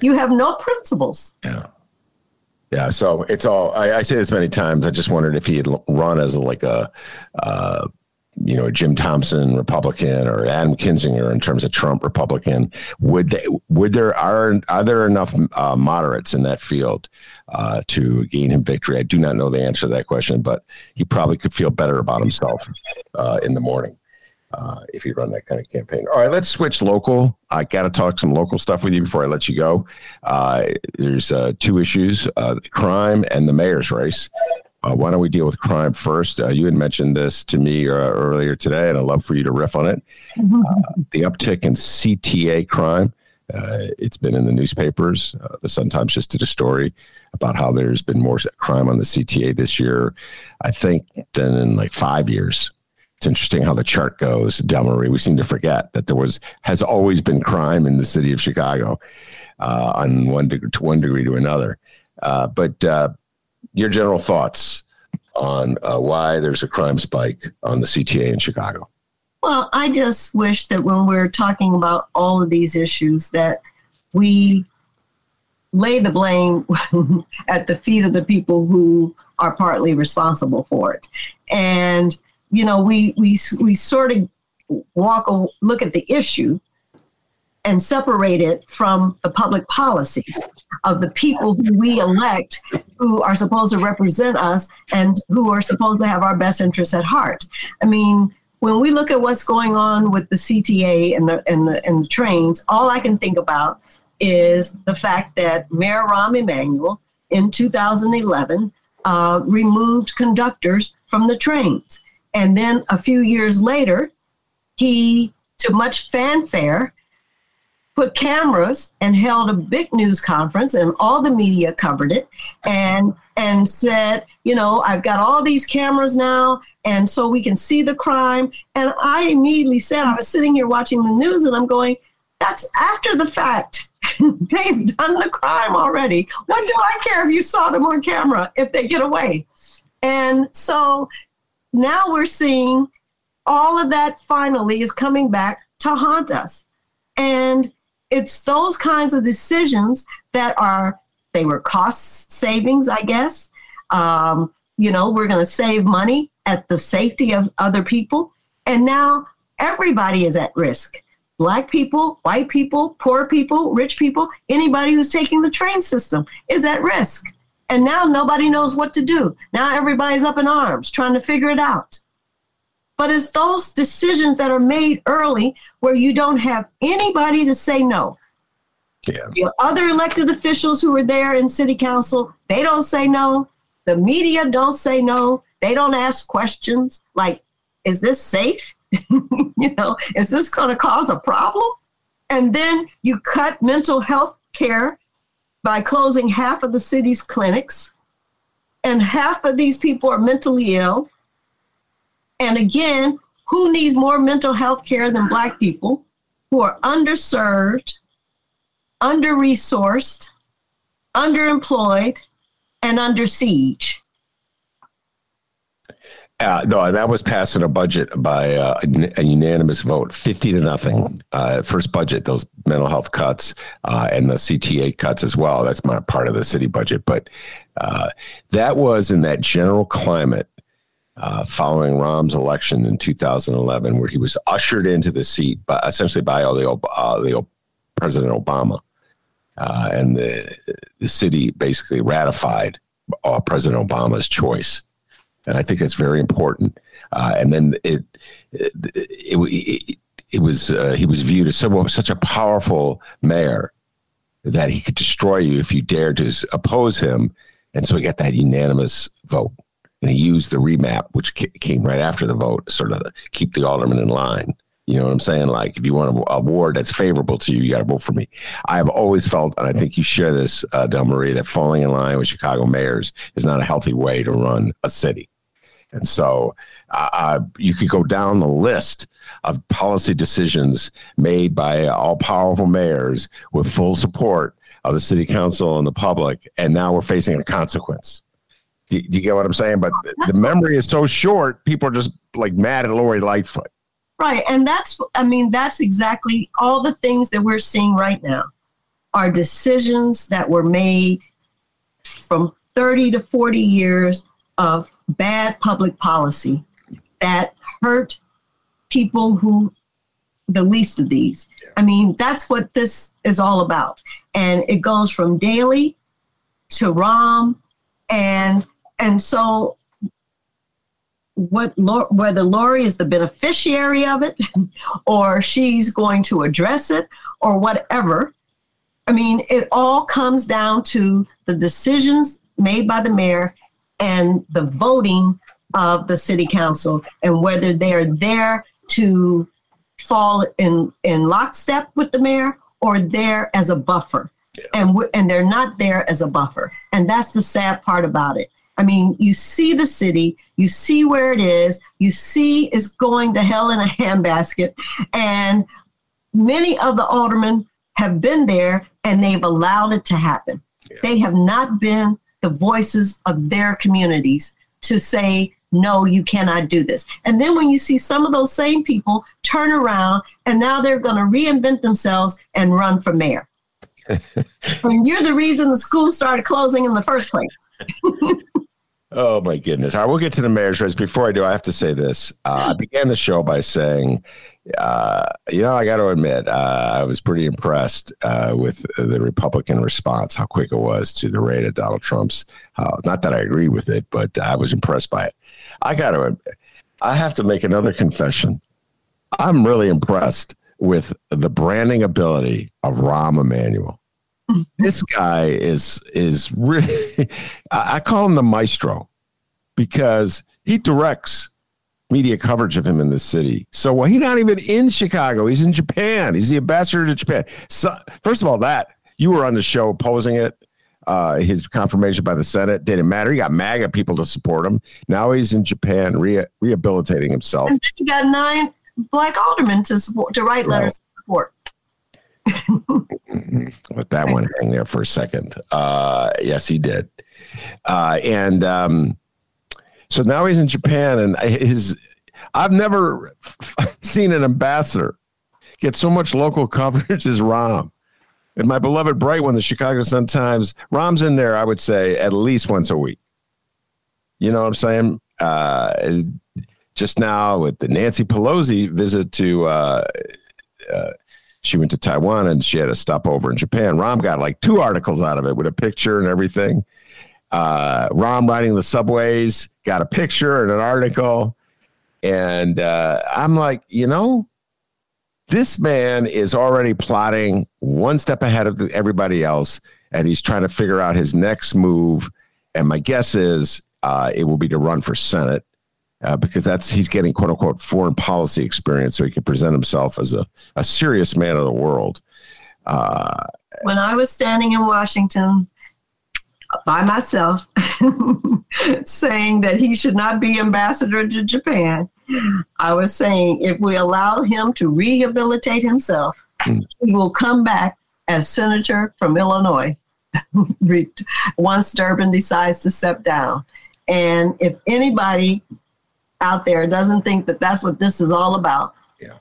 [0.00, 1.34] You have no principles.
[1.44, 1.66] Yeah.
[2.70, 3.72] Yeah, so it's all.
[3.74, 4.86] I, I, say this many times.
[4.86, 6.92] I just wondered if he had run as a, like a
[7.42, 7.88] uh,
[8.44, 13.44] you know, Jim Thompson Republican or Adam Kinzinger in terms of Trump Republican, would they,
[13.68, 17.08] would there are are there enough uh, moderates in that field
[17.48, 18.98] uh, to gain him victory?
[18.98, 20.64] I do not know the answer to that question, but
[20.94, 22.68] he probably could feel better about himself
[23.14, 23.96] uh, in the morning.
[24.54, 26.06] Uh, if you run that kind of campaign.
[26.10, 27.38] All right, let's switch local.
[27.50, 29.86] I got to talk some local stuff with you before I let you go.
[30.22, 32.26] Uh, there's uh, two issues:
[32.70, 34.30] crime and the mayor's race.
[34.84, 36.40] Uh, why don't we deal with crime first?
[36.40, 39.42] Uh, you had mentioned this to me uh, earlier today, and I'd love for you
[39.42, 40.02] to riff on it.
[40.36, 40.62] Mm-hmm.
[40.64, 43.12] Uh, the uptick in CTA crime.
[43.52, 45.34] Uh, it's been in the newspapers.
[45.42, 46.92] Uh, the Sun Times just did a story
[47.32, 50.14] about how there's been more crime on the CTA this year,
[50.60, 52.70] I think, than in like five years.
[53.16, 55.08] It's interesting how the chart goes, Delmarie.
[55.08, 58.40] We seem to forget that there was has always been crime in the city of
[58.40, 59.00] Chicago,
[59.58, 61.78] uh, on one degree to one degree to another.
[62.22, 63.08] Uh, but uh,
[63.74, 64.84] your general thoughts
[65.36, 68.88] on uh, why there's a crime spike on the CTA in Chicago?
[69.42, 73.62] Well, I just wish that when we're talking about all of these issues, that
[74.12, 74.64] we
[75.72, 76.66] lay the blame
[77.48, 81.08] at the feet of the people who are partly responsible for it.
[81.50, 82.16] And
[82.50, 84.28] you know, we we we sort of
[84.94, 85.30] walk
[85.60, 86.58] look at the issue
[87.68, 90.42] and separate it from the public policies
[90.84, 92.62] of the people who we elect
[92.96, 96.94] who are supposed to represent us and who are supposed to have our best interests
[96.94, 97.44] at heart.
[97.82, 101.68] I mean, when we look at what's going on with the CTA and the and
[101.68, 103.80] the and the trains, all I can think about
[104.18, 108.72] is the fact that Mayor Rahm Emanuel in 2011
[109.04, 112.00] uh, removed conductors from the trains.
[112.32, 114.10] And then a few years later,
[114.76, 116.94] he, to much fanfare,
[117.98, 122.28] put cameras and held a big news conference and all the media covered it
[122.64, 127.56] and and said you know i've got all these cameras now and so we can
[127.56, 128.52] see the crime.
[128.76, 131.96] And i immediately said i was sitting here watching the news and i'm going
[132.38, 133.88] that's after the fact.
[134.20, 136.28] They've done the crime already.
[136.46, 139.44] What do i care if you saw them on camera if they get away?
[140.02, 141.08] And so
[141.72, 142.86] now we're seeing
[143.44, 146.64] all of that finally is coming back to haunt us.
[147.16, 147.74] And
[148.10, 150.98] it's those kinds of decisions that are
[151.32, 153.50] they were cost savings, I guess.
[153.90, 158.32] Um, you know, we're going to save money at the safety of other people,
[158.66, 159.26] and now
[159.58, 160.96] everybody is at risk.
[161.38, 166.64] Black people, white people, poor people, rich people, anybody who's taking the train system is
[166.64, 167.26] at risk.
[167.68, 169.36] And now nobody knows what to do.
[169.52, 172.00] Now everybody's up in arms trying to figure it out.
[172.98, 177.82] But it's those decisions that are made early where you don't have anybody to say
[177.82, 178.18] no.
[179.06, 179.28] Yeah.
[179.32, 183.48] The other elected officials who are there in city council, they don't say no.
[183.86, 185.42] The media don't say no.
[185.60, 187.42] They don't ask questions like,
[187.84, 188.74] is this safe?
[188.90, 191.64] you know, is this going to cause a problem?
[192.30, 194.98] And then you cut mental health care
[195.62, 197.94] by closing half of the city's clinics,
[198.84, 201.08] and half of these people are mentally ill.
[202.40, 206.04] And again, who needs more mental health care than Black people
[206.50, 207.98] who are underserved,
[209.00, 210.30] under resourced,
[211.16, 212.18] underemployed,
[212.82, 214.02] and under siege?
[216.40, 218.80] Uh, no, that was passed in a budget by uh,
[219.16, 221.20] a, unanimous vote, 50 to nothing.
[221.32, 225.64] Uh, first budget, those mental health cuts uh, and the CTA cuts as well.
[225.64, 227.28] That's not part of the city budget, but
[227.80, 228.10] uh,
[228.50, 230.48] that was in that general climate
[231.18, 236.22] uh, following Rahm's election in 2011, where he was ushered into the seat, by, essentially
[236.22, 237.44] by the, uh, the
[237.96, 238.78] President Obama,
[239.56, 240.56] uh, and the
[241.00, 242.78] the city basically ratified
[243.24, 244.82] uh, President Obama's choice,
[245.46, 246.78] and I think that's very important.
[247.10, 248.04] Uh, and then it
[248.52, 249.98] it, it, it,
[250.30, 253.72] it was uh, he was viewed as someone, such a powerful mayor
[254.44, 257.34] that he could destroy you if you dared to oppose him,
[257.74, 259.50] and so he got that unanimous vote
[260.02, 263.66] and he used the remap, which came right after the vote, sort of keep the
[263.66, 264.54] alderman in line.
[264.86, 265.48] You know what I'm saying?
[265.48, 268.12] Like, if you want a ward that's favorable to you, you got to vote for
[268.12, 268.26] me.
[268.68, 271.90] I have always felt, and I think you share this, uh, Delmarie, that falling in
[271.90, 275.28] line with Chicago mayors is not a healthy way to run a city.
[275.92, 276.54] And so
[276.90, 279.08] uh, you could go down the list
[279.44, 285.76] of policy decisions made by all powerful mayors with full support of the city council
[285.76, 286.48] and the public.
[286.56, 288.22] And now we're facing a consequence.
[288.88, 289.80] Do, do you get what I'm saying?
[289.80, 293.70] But that's the memory is so short, people are just like mad at Lori Lightfoot.
[294.18, 294.42] Right.
[294.48, 298.44] And that's, I mean, that's exactly all the things that we're seeing right now
[299.14, 301.20] are decisions that were made
[302.04, 304.24] from 30 to 40 years
[304.56, 306.64] of bad public policy
[307.20, 308.18] that hurt
[308.88, 309.72] people who
[310.48, 311.48] the least of these.
[311.76, 314.02] I mean, that's what this is all about.
[314.34, 315.96] And it goes from Daley
[316.70, 317.56] to Rahm
[318.08, 318.66] and
[318.98, 319.76] and so
[321.34, 321.72] what
[322.12, 324.38] whether Lori is the beneficiary of it
[325.06, 327.08] or she's going to address it
[327.40, 328.34] or whatever.
[329.06, 333.54] I mean, it all comes down to the decisions made by the mayor
[334.00, 335.38] and the voting
[335.74, 339.48] of the city council and whether they're there to
[339.98, 344.30] fall in, in lockstep with the mayor or there as a buffer.
[344.56, 344.64] Yeah.
[344.74, 346.72] And, and they're not there as a buffer.
[346.92, 348.50] And that's the sad part about it.
[348.78, 353.34] I mean, you see the city, you see where it is, you see it's going
[353.34, 354.72] to hell in a handbasket.
[355.12, 355.66] And
[356.32, 360.62] many of the aldermen have been there and they've allowed it to happen.
[360.90, 360.98] Yeah.
[361.02, 366.84] They have not been the voices of their communities to say, no, you cannot do
[366.84, 367.06] this.
[367.24, 371.00] And then when you see some of those same people turn around and now they're
[371.00, 373.48] going to reinvent themselves and run for mayor.
[374.08, 377.48] and you're the reason the school started closing in the first place.
[379.12, 379.94] oh my goodness!
[379.94, 380.94] All right, we'll get to the marriage race.
[380.94, 382.32] Before I do, I have to say this.
[382.44, 384.24] Uh, I began the show by saying,
[384.76, 389.20] uh, you know, I got to admit, uh, I was pretty impressed uh, with the
[389.20, 392.44] Republican response, how quick it was to the raid of Donald Trump's.
[393.04, 395.34] not that I agree with it, but I was impressed by it.
[395.82, 396.36] I got to,
[397.02, 398.60] I have to make another confession.
[399.38, 403.97] I'm really impressed with the branding ability of Rahm Emanuel.
[404.78, 407.28] This guy is is really
[407.70, 409.08] I call him the maestro
[409.76, 411.50] because he directs
[412.10, 413.66] media coverage of him in the city.
[413.72, 415.46] So well, he's not even in Chicago.
[415.46, 416.34] He's in Japan.
[416.34, 417.44] He's the ambassador to Japan.
[417.68, 418.88] So first of all, that
[419.18, 420.56] you were on the show opposing it.
[421.06, 423.30] Uh, his confirmation by the Senate didn't matter.
[423.30, 424.80] He got MAGA people to support him.
[425.08, 427.70] Now he's in Japan re- rehabilitating himself.
[427.70, 428.74] And then he got nine
[429.10, 431.54] black aldermen to support to write letters of support.
[433.94, 435.54] Let that one hang there for a second.
[435.70, 437.08] Uh, yes, he did.
[437.84, 439.16] Uh, and um,
[440.10, 441.98] so now he's in Japan, and his
[442.54, 443.32] I've never
[444.02, 445.18] seen an ambassador
[445.80, 447.90] get so much local coverage as Rahm.
[448.56, 452.18] And my beloved bright one, the Chicago Sun Times, Rahm's in there, I would say,
[452.18, 453.20] at least once a week.
[454.40, 455.20] You know what I'm saying?
[455.38, 456.22] Uh,
[456.96, 460.04] just now with the Nancy Pelosi visit to, uh,
[460.92, 461.10] uh,
[461.62, 463.96] she went to Taiwan and she had a stopover in Japan.
[463.96, 466.84] Rahm got like two articles out of it with a picture and everything.
[467.50, 471.56] Uh, Rahm riding the subways got a picture and an article.
[472.22, 474.48] And uh, I'm like, you know,
[475.48, 479.80] this man is already plotting one step ahead of everybody else,
[480.12, 482.28] and he's trying to figure out his next move.
[482.74, 485.64] And my guess is uh, it will be to run for Senate
[486.22, 490.18] uh, because that's he's getting quote unquote foreign policy experience, so he can present himself
[490.18, 490.46] as a,
[490.76, 492.20] a serious man of the world.
[492.86, 493.44] Uh,
[493.82, 495.68] when I was standing in Washington
[496.84, 497.66] by myself,
[499.04, 502.08] saying that he should not be ambassador to Japan,
[502.78, 506.84] I was saying if we allow him to rehabilitate himself, mm.
[507.04, 507.96] he will come back
[508.26, 509.96] as senator from Illinois
[511.56, 513.64] once Durbin decides to step down.
[514.08, 515.62] And if anybody
[516.40, 519.38] out there doesn't think that that's what this is all about, yeah.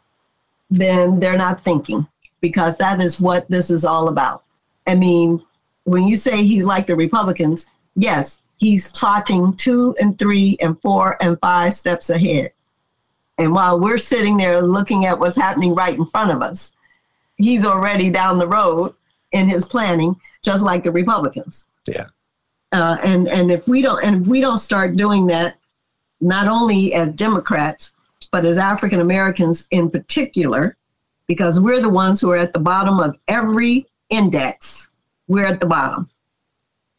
[0.69, 2.07] then they're not thinking
[2.41, 4.43] because that is what this is all about.
[4.85, 5.43] I mean,
[5.83, 11.17] when you say he's like the Republicans, yes, he's plotting two and three and four
[11.21, 12.51] and five steps ahead.
[13.37, 16.73] And while we're sitting there looking at what's happening right in front of us,
[17.37, 18.95] he's already down the road
[19.31, 21.67] in his planning, just like the Republicans.
[21.85, 22.07] Yeah.
[22.71, 25.57] Uh, and and if we don't and if we don't start doing that,
[26.21, 27.93] not only as Democrats,
[28.31, 30.75] but as African Americans in particular,
[31.27, 34.89] because we're the ones who are at the bottom of every index.
[35.27, 36.09] We're at the bottom.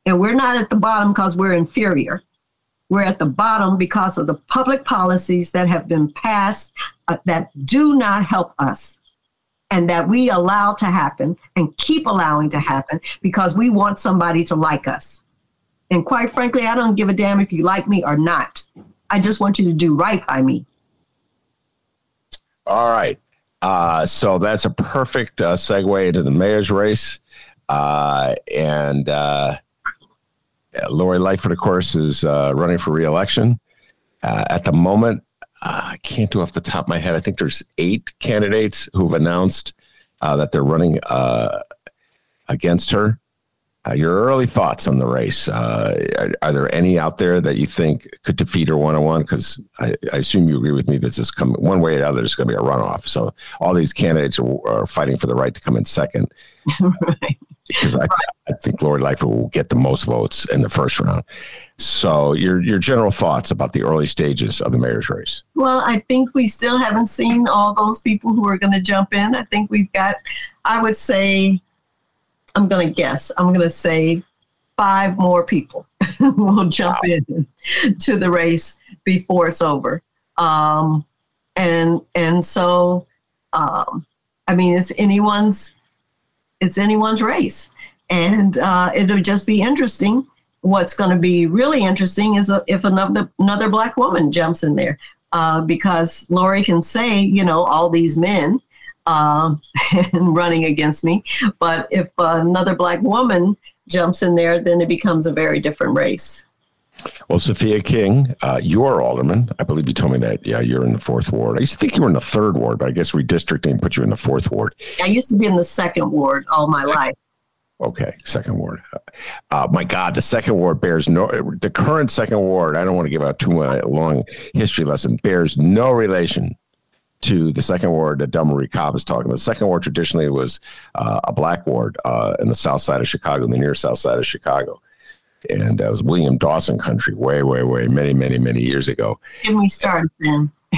[0.07, 2.23] And we're not at the bottom because we're inferior.
[2.89, 6.73] We're at the bottom because of the public policies that have been passed
[7.09, 8.99] uh, that do not help us
[9.71, 14.45] and that we allow to happen and keep allowing to happen because we want somebody
[14.45, 15.23] to like us.
[15.91, 18.62] And quite frankly, I don't give a damn if you like me or not.
[19.11, 20.67] I just want you to do right by me.
[22.67, 23.19] All right.
[23.63, 27.19] Uh, so that's a perfect uh, segue into the mayor's race.
[27.69, 29.57] Uh, and uh,
[30.91, 33.59] Lori Lightfoot, of course, is uh, running for reelection.
[34.23, 35.23] Uh, at the moment,
[35.63, 37.15] I can't do off the top of my head.
[37.15, 39.73] I think there's eight candidates who've announced
[40.21, 40.99] that they're running
[42.49, 43.19] against her.
[43.89, 45.49] Uh, your early thoughts on the race?
[45.49, 49.03] Uh, are, are, there any out there that you think could defeat her one on
[49.03, 49.22] one?
[49.22, 51.99] Because I, I, assume you agree with me that this is coming one way or
[51.99, 52.20] the other.
[52.20, 53.07] There's going to be a runoff.
[53.07, 56.30] So all these candidates are, are fighting for the right to come in second.
[56.80, 57.39] right.
[57.68, 58.07] Because I,
[58.49, 61.22] I think Lori Lightfoot will get the most votes in the first round.
[61.76, 65.45] So your your general thoughts about the early stages of the mayor's race?
[65.55, 69.14] Well, I think we still haven't seen all those people who are going to jump
[69.14, 69.34] in.
[69.34, 70.16] I think we've got,
[70.64, 71.61] I would say,
[72.55, 73.30] I'm going to guess.
[73.36, 74.22] I'm going to say
[74.76, 75.86] five more people
[76.20, 77.16] will jump wow.
[77.28, 77.46] in
[77.99, 80.03] to the race before it's over.
[80.36, 81.05] Um,
[81.57, 83.07] and and so,
[83.53, 84.07] um,
[84.46, 85.74] I mean, it's anyone's
[86.61, 87.70] it's anyone's race,
[88.11, 90.26] and uh, it'll just be interesting
[90.61, 94.99] what's going to be really interesting is if another another black woman jumps in there,
[95.32, 98.61] uh, because Lori can say, you know, all these men
[99.09, 99.55] uh,
[100.13, 101.25] running against me,
[101.59, 103.57] but if another black woman
[103.89, 106.45] jumps in there, then it becomes a very different race.
[107.29, 109.51] Well, Sophia King, uh, you're alderman.
[109.59, 110.45] I believe you told me that.
[110.45, 111.59] Yeah, you're in the fourth ward.
[111.59, 113.97] I used to think you were in the third ward, but I guess redistricting put
[113.97, 114.75] you in the fourth ward.
[115.03, 116.95] I used to be in the second ward all my second.
[116.95, 117.15] life.
[117.81, 118.83] Okay, second ward.
[119.53, 121.29] Uh, my God, the second ward bears no.
[121.61, 122.77] The current second ward.
[122.77, 125.17] I don't want to give out too much long history lesson.
[125.23, 126.57] Bears no relation
[127.23, 129.35] to the second ward that Delmarie Cobb is talking about.
[129.35, 130.61] The second ward traditionally was
[130.95, 133.99] uh, a black ward uh, in the south side of Chicago, in the near south
[133.99, 134.81] side of Chicago.
[135.51, 139.21] And it was William Dawson country way, way, way, many, many, many years ago.
[139.45, 140.51] Give me start then.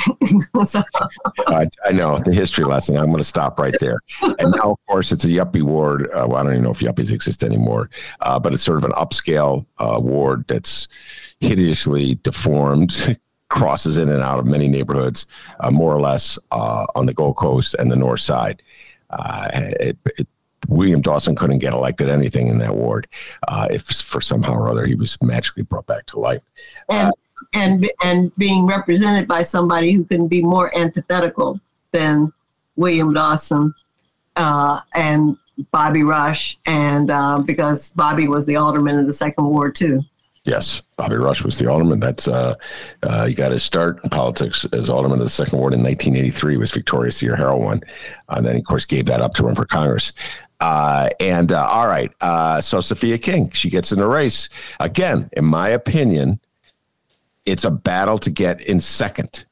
[1.48, 2.96] I, I, know the history lesson.
[2.96, 3.98] I'm going to stop right there.
[4.22, 6.06] And now, of course, it's a yuppie ward.
[6.12, 8.84] Uh, well, I don't even know if yuppies exist anymore, uh, but it's sort of
[8.84, 10.86] an upscale uh, ward that's
[11.40, 13.18] hideously deformed,
[13.50, 15.26] crosses in and out of many neighborhoods,
[15.60, 18.62] uh, more or less uh, on the Gold Coast and the North Side.
[19.10, 20.28] Uh, it, it,
[20.68, 23.06] William Dawson couldn't get elected anything in that ward
[23.70, 26.42] if, for somehow or other, he was magically brought back to life.
[26.88, 27.12] And-
[27.52, 31.60] and and being represented by somebody who can be more antithetical
[31.92, 32.32] than
[32.76, 33.74] William Dawson
[34.36, 35.36] uh, and
[35.72, 40.02] Bobby Rush, and uh, because Bobby was the alderman in the second ward too.
[40.44, 42.00] Yes, Bobby Rush was the alderman.
[42.00, 42.54] That's uh,
[43.02, 46.56] uh, he got his start in politics as alderman of the second ward in 1983.
[46.56, 47.26] Was Victoria C.
[47.26, 47.82] Harrell one,
[48.30, 50.14] and then of course gave that up to run for Congress.
[50.60, 55.28] Uh, and uh, all right, uh, so Sophia King, she gets in the race again.
[55.32, 56.40] In my opinion,
[57.44, 59.44] it's a battle to get in second.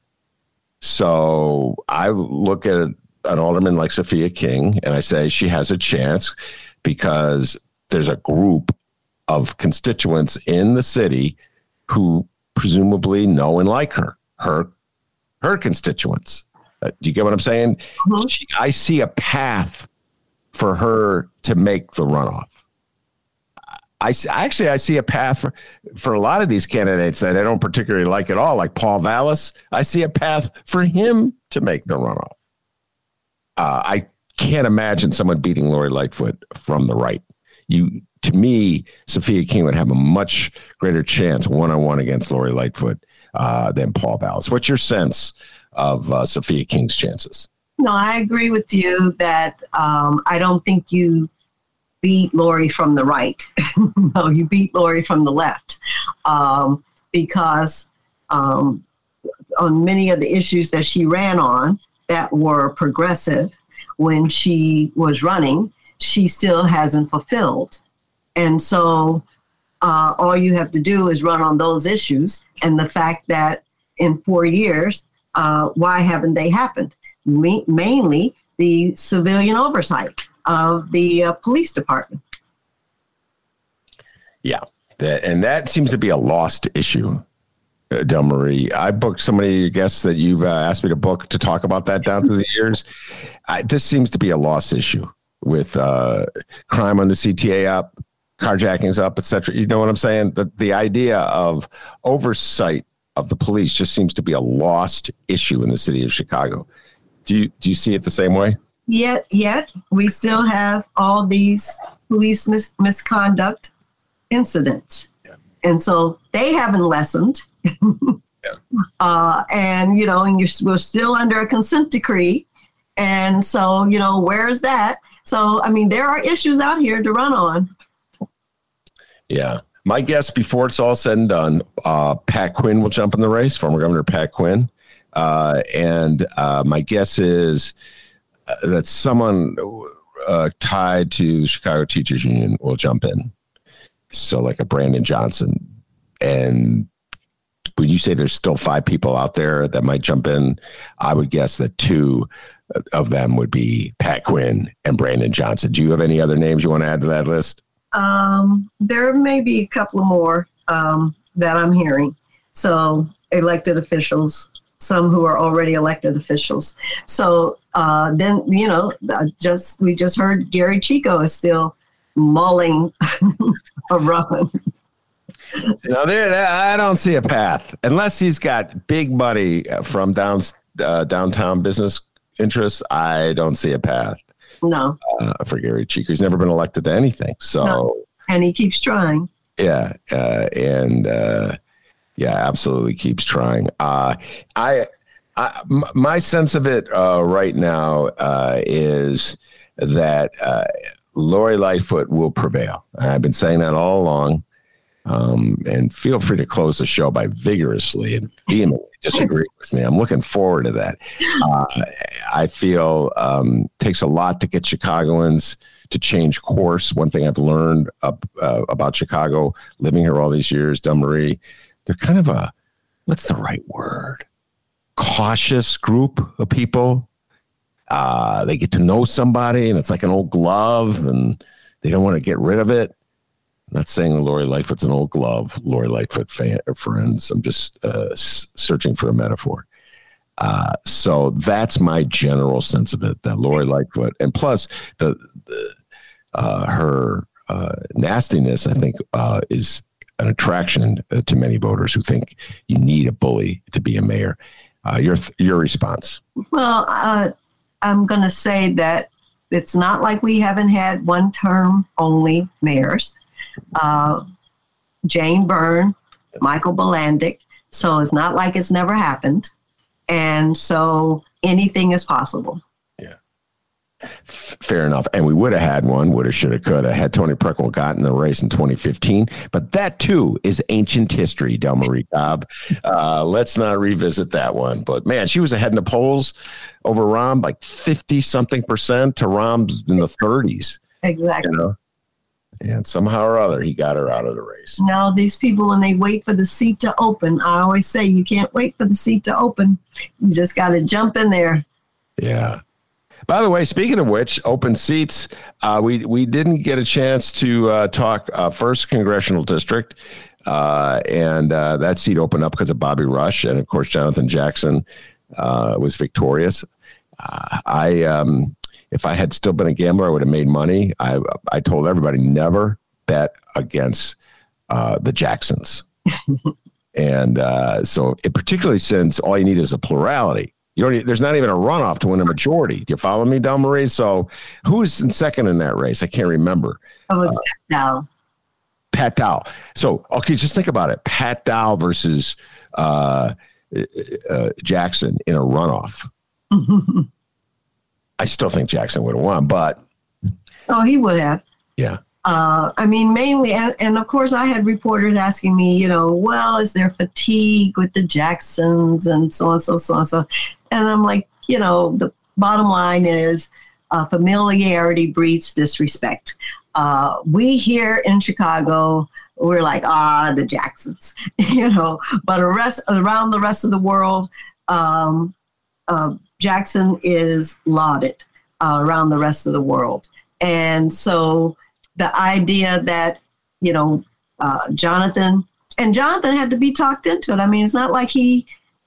[0.80, 2.88] So I look at
[3.24, 6.34] an alderman like Sophia King and I say she has a chance
[6.82, 7.56] because
[7.90, 8.74] there's a group
[9.28, 11.36] of constituents in the city
[11.90, 14.70] who presumably know and like her, her,
[15.42, 16.44] her constituents.
[16.82, 17.76] Uh, do you get what I'm saying?
[17.76, 18.26] Mm-hmm.
[18.26, 19.88] She, I see a path
[20.52, 22.48] for her to make the runoff.
[24.00, 25.52] I actually I see a path for,
[25.96, 29.00] for a lot of these candidates that I don't particularly like at all, like Paul
[29.00, 29.52] Vallas.
[29.72, 32.32] I see a path for him to make the runoff.
[33.56, 34.06] Uh, I
[34.36, 37.22] can't imagine someone beating Lori Lightfoot from the right.
[37.66, 42.30] You, to me, Sophia King would have a much greater chance one on one against
[42.30, 43.04] Lori Lightfoot
[43.34, 44.50] uh, than Paul Vallas.
[44.50, 45.34] What's your sense
[45.72, 47.48] of uh, Sophia King's chances?
[47.78, 51.28] No, I agree with you that um, I don't think you
[52.00, 53.44] beat Lori from the right.
[54.14, 55.78] no, you beat Lori from the left
[56.24, 57.88] um, because
[58.30, 58.84] um,
[59.58, 63.52] on many of the issues that she ran on that were progressive
[63.96, 67.78] when she was running, she still hasn't fulfilled.
[68.38, 69.24] And so
[69.82, 72.44] uh, all you have to do is run on those issues.
[72.62, 73.64] And the fact that
[73.98, 76.94] in four years, uh, why haven't they happened?
[77.26, 82.22] Ma- mainly the civilian oversight of the uh, police department.
[84.44, 84.60] Yeah,
[84.98, 87.20] that, and that seems to be a lost issue.
[87.90, 91.38] Uh, Delmarie, I booked so many guests that you've uh, asked me to book to
[91.38, 92.84] talk about that down through the years.
[93.48, 95.06] I, this seems to be a lost issue
[95.42, 96.26] with uh,
[96.68, 97.96] crime on the CTA up,
[98.38, 99.54] carjackings up, etc.
[99.54, 100.32] You know what I'm saying?
[100.32, 101.68] The the idea of
[102.04, 102.86] oversight
[103.16, 106.66] of the police just seems to be a lost issue in the city of Chicago.
[107.24, 108.56] Do you do you see it the same way?
[108.88, 111.78] yet yet we still have all these
[112.08, 113.70] police mis- misconduct
[114.30, 115.34] incidents yeah.
[115.62, 118.54] and so they haven't lessened yeah.
[118.98, 122.46] uh, and you know and you're we're still under a consent decree
[122.96, 127.12] and so you know where's that so i mean there are issues out here to
[127.12, 127.68] run on
[129.28, 133.20] yeah my guess before it's all said and done uh, pat quinn will jump in
[133.20, 134.70] the race former governor pat quinn
[135.14, 137.74] uh, and uh, my guess is
[138.62, 139.56] that someone
[140.26, 143.32] uh, tied to the Chicago Teachers Union will jump in.
[144.10, 145.66] So, like a Brandon Johnson.
[146.20, 146.88] And
[147.76, 150.58] would you say there's still five people out there that might jump in?
[150.98, 152.28] I would guess that two
[152.92, 155.72] of them would be Pat Quinn and Brandon Johnson.
[155.72, 157.62] Do you have any other names you want to add to that list?
[157.92, 162.14] Um, there may be a couple more um, that I'm hearing.
[162.52, 164.50] So, elected officials,
[164.80, 166.74] some who are already elected officials.
[167.06, 168.92] So uh, then, you know,
[169.40, 171.76] just we just heard Gery Chico is still
[172.14, 172.92] mulling
[173.90, 174.50] a run.
[175.82, 180.42] There, I don't see a path unless he's got big money from down
[180.80, 182.00] uh, downtown business
[182.38, 182.82] interests.
[182.90, 184.20] I don't see a path.
[184.62, 187.34] No, uh, for Gery Chico, he's never been elected to anything.
[187.40, 187.96] So, no.
[188.28, 189.28] and he keeps trying.
[189.58, 191.56] Yeah, uh, and uh,
[192.16, 193.68] yeah, absolutely keeps trying.
[193.80, 194.16] Uh,
[194.56, 194.86] I,
[195.36, 199.36] I, m- my sense of it uh, right now uh, is
[199.76, 200.64] that uh,
[201.14, 202.84] Lori Lightfoot will prevail.
[202.98, 204.44] I've been saying that all along.
[205.04, 209.82] Um, and feel free to close the show by vigorously and vehemently disagreeing with me.
[209.82, 210.98] I'm looking forward to that.
[211.42, 211.66] Uh,
[212.34, 215.56] I feel um, takes a lot to get Chicagoans
[215.90, 216.92] to change course.
[216.92, 221.38] One thing I've learned up, uh, about Chicago, living here all these years, Marie,
[221.84, 222.52] they're kind of a
[223.06, 224.26] what's the right word?
[224.96, 227.08] Cautious group of people.
[227.90, 231.42] Uh, they get to know somebody, and it's like an old glove, and
[231.80, 232.94] they don't want to get rid of it.
[233.70, 237.30] I'm not saying Lori Lightfoot's an old glove, Lori Lightfoot fan, friends.
[237.30, 239.66] I'm just uh, searching for a metaphor.
[240.38, 243.22] Uh, so that's my general sense of it.
[243.24, 245.16] That Lori Lightfoot, and plus the,
[245.46, 245.74] the
[246.32, 249.82] uh, her uh, nastiness, I think, uh, is
[250.18, 252.36] an attraction uh, to many voters who think
[252.68, 254.38] you need a bully to be a mayor.
[254.98, 256.22] your your response?
[256.52, 257.34] Well,
[257.82, 259.10] I'm going to say that
[259.50, 263.17] it's not like we haven't had one term only mayors.
[263.74, 264.24] Uh,
[265.06, 265.94] Jane Byrne,
[266.40, 267.40] Michael Bilandic.
[267.70, 269.50] So it's not like it's never happened.
[270.08, 272.62] And so anything is possible.
[272.98, 273.14] Yeah.
[274.24, 275.06] Fair enough.
[275.12, 277.72] And we would have had one, would have, should have, could have, had Toni Preckwinkle
[277.72, 279.26] gotten the race in 2015.
[279.52, 282.46] But that too is ancient history, Delmarie Cobb.
[282.84, 284.82] Uh, let's not revisit that one.
[284.82, 286.32] But man, she was ahead in the polls
[286.84, 290.78] over Rahm, like 50 something percent to Rahm's in the 30s.
[291.02, 291.52] Exactly.
[291.52, 291.76] You know?
[292.60, 294.80] And somehow or other, he got her out of the race.
[294.80, 298.24] Now, these people, when they wait for the seat to open, I always say you
[298.24, 299.78] can't wait for the seat to open.
[300.20, 301.64] You just got to jump in there.
[302.20, 302.60] Yeah.
[303.28, 305.28] By the way, speaking of which, open seats,
[305.62, 309.96] uh, we we didn't get a chance to uh, talk uh, first congressional district,
[310.46, 314.28] uh, and uh, that seat opened up because of Bobby Rush, and of course Jonathan
[314.28, 314.84] Jackson
[315.36, 316.64] uh, was victorious.
[317.66, 318.56] I um,
[318.90, 320.92] if I had still been a gambler, I would have made money.
[320.98, 321.20] I
[321.52, 324.16] I told everybody never bet against
[324.70, 325.84] uh, the Jacksons,
[326.94, 330.54] and uh, so it, particularly since all you need is a plurality.
[330.74, 330.92] You don't.
[330.92, 332.84] Need, there's not even a runoff to win a majority.
[332.84, 333.90] Do you follow me, Delmarie?
[333.90, 334.28] So
[334.66, 336.02] who's in second in that race?
[336.02, 336.78] I can't remember.
[337.10, 338.08] Oh, it's uh, Pat Dow.
[338.92, 339.42] Pat Dow.
[339.74, 341.02] So okay, just think about it.
[341.04, 342.36] Pat Dow versus
[342.74, 343.34] uh,
[343.76, 343.82] uh,
[344.30, 346.08] uh Jackson in a runoff.
[348.18, 349.82] I still think Jackson would have won, but
[350.68, 351.42] oh, he would have.
[351.76, 351.98] Yeah.
[352.24, 356.12] Uh, I mean, mainly, and, and of course, I had reporters asking me, you know,
[356.12, 360.26] well, is there fatigue with the Jacksons and so on, so so on, so,
[360.70, 363.48] and I'm like, you know, the bottom line is
[363.92, 366.36] uh, familiarity breeds disrespect.
[366.74, 373.30] Uh, we here in Chicago, we're like, ah, the Jacksons, you know, but rest, around
[373.30, 374.28] the rest of the world,
[374.68, 375.34] um,
[375.88, 378.24] uh, Jackson is lauded
[378.60, 380.06] uh, around the rest of the world.
[380.40, 381.56] And so
[381.96, 383.18] the idea that,
[383.60, 384.04] you know,
[384.38, 385.44] uh, Jonathan,
[385.78, 387.40] and Jonathan had to be talked into it.
[387.40, 388.46] I mean, it's not like he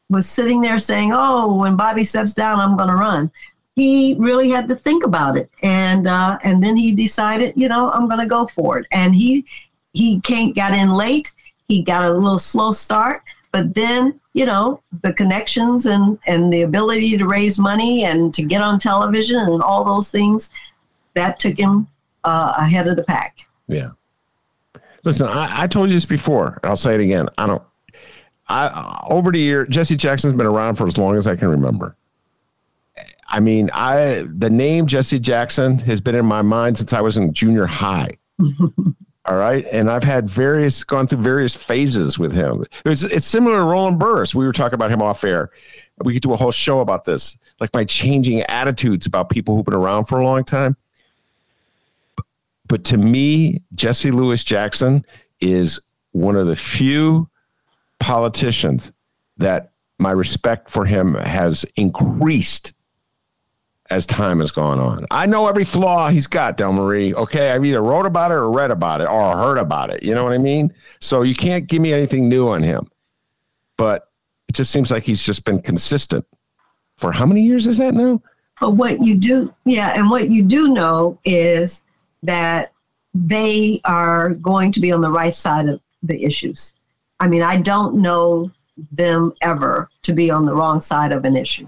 [0.09, 3.31] was sitting there saying, oh, when Bobby steps down, I'm going to run.
[3.75, 5.49] He really had to think about it.
[5.63, 8.87] And, uh, and then he decided, you know, I'm going to go for it.
[8.91, 9.45] And he,
[9.93, 11.31] he came, got in late.
[11.67, 16.61] He got a little slow start, but then you know the connections and and the
[16.61, 20.51] ability to raise money and to get on television and all those things
[21.13, 21.87] that took him
[22.23, 23.39] uh, ahead of the pack.
[23.67, 23.91] Yeah.
[25.03, 26.59] Listen I, I told you this before.
[26.63, 27.27] I'll say it again.
[27.37, 27.63] I don't
[28.51, 31.95] i over the year jesse jackson's been around for as long as i can remember.
[33.29, 37.17] I mean i the name jesse jackson has been in my mind since i was
[37.17, 38.17] in junior high
[39.25, 39.65] All right.
[39.71, 42.65] And I've had various, gone through various phases with him.
[42.85, 44.33] It's, it's similar to Roland Burris.
[44.33, 45.51] We were talking about him off air.
[46.03, 49.65] We could do a whole show about this, like my changing attitudes about people who've
[49.65, 50.75] been around for a long time.
[52.67, 55.05] But to me, Jesse Louis Jackson
[55.39, 55.79] is
[56.13, 57.29] one of the few
[57.99, 58.91] politicians
[59.37, 62.73] that my respect for him has increased
[63.91, 65.05] as time has gone on.
[65.11, 67.13] I know every flaw he's got, Delmarie.
[67.13, 67.51] Okay.
[67.51, 70.01] I've either wrote about it or read about it or heard about it.
[70.01, 70.73] You know what I mean?
[70.99, 72.89] So you can't give me anything new on him.
[73.77, 74.09] But
[74.47, 76.25] it just seems like he's just been consistent.
[76.97, 78.21] For how many years is that now?
[78.59, 81.81] But what you do, yeah, and what you do know is
[82.21, 82.71] that
[83.13, 86.73] they are going to be on the right side of the issues.
[87.19, 88.51] I mean, I don't know
[88.91, 91.67] them ever to be on the wrong side of an issue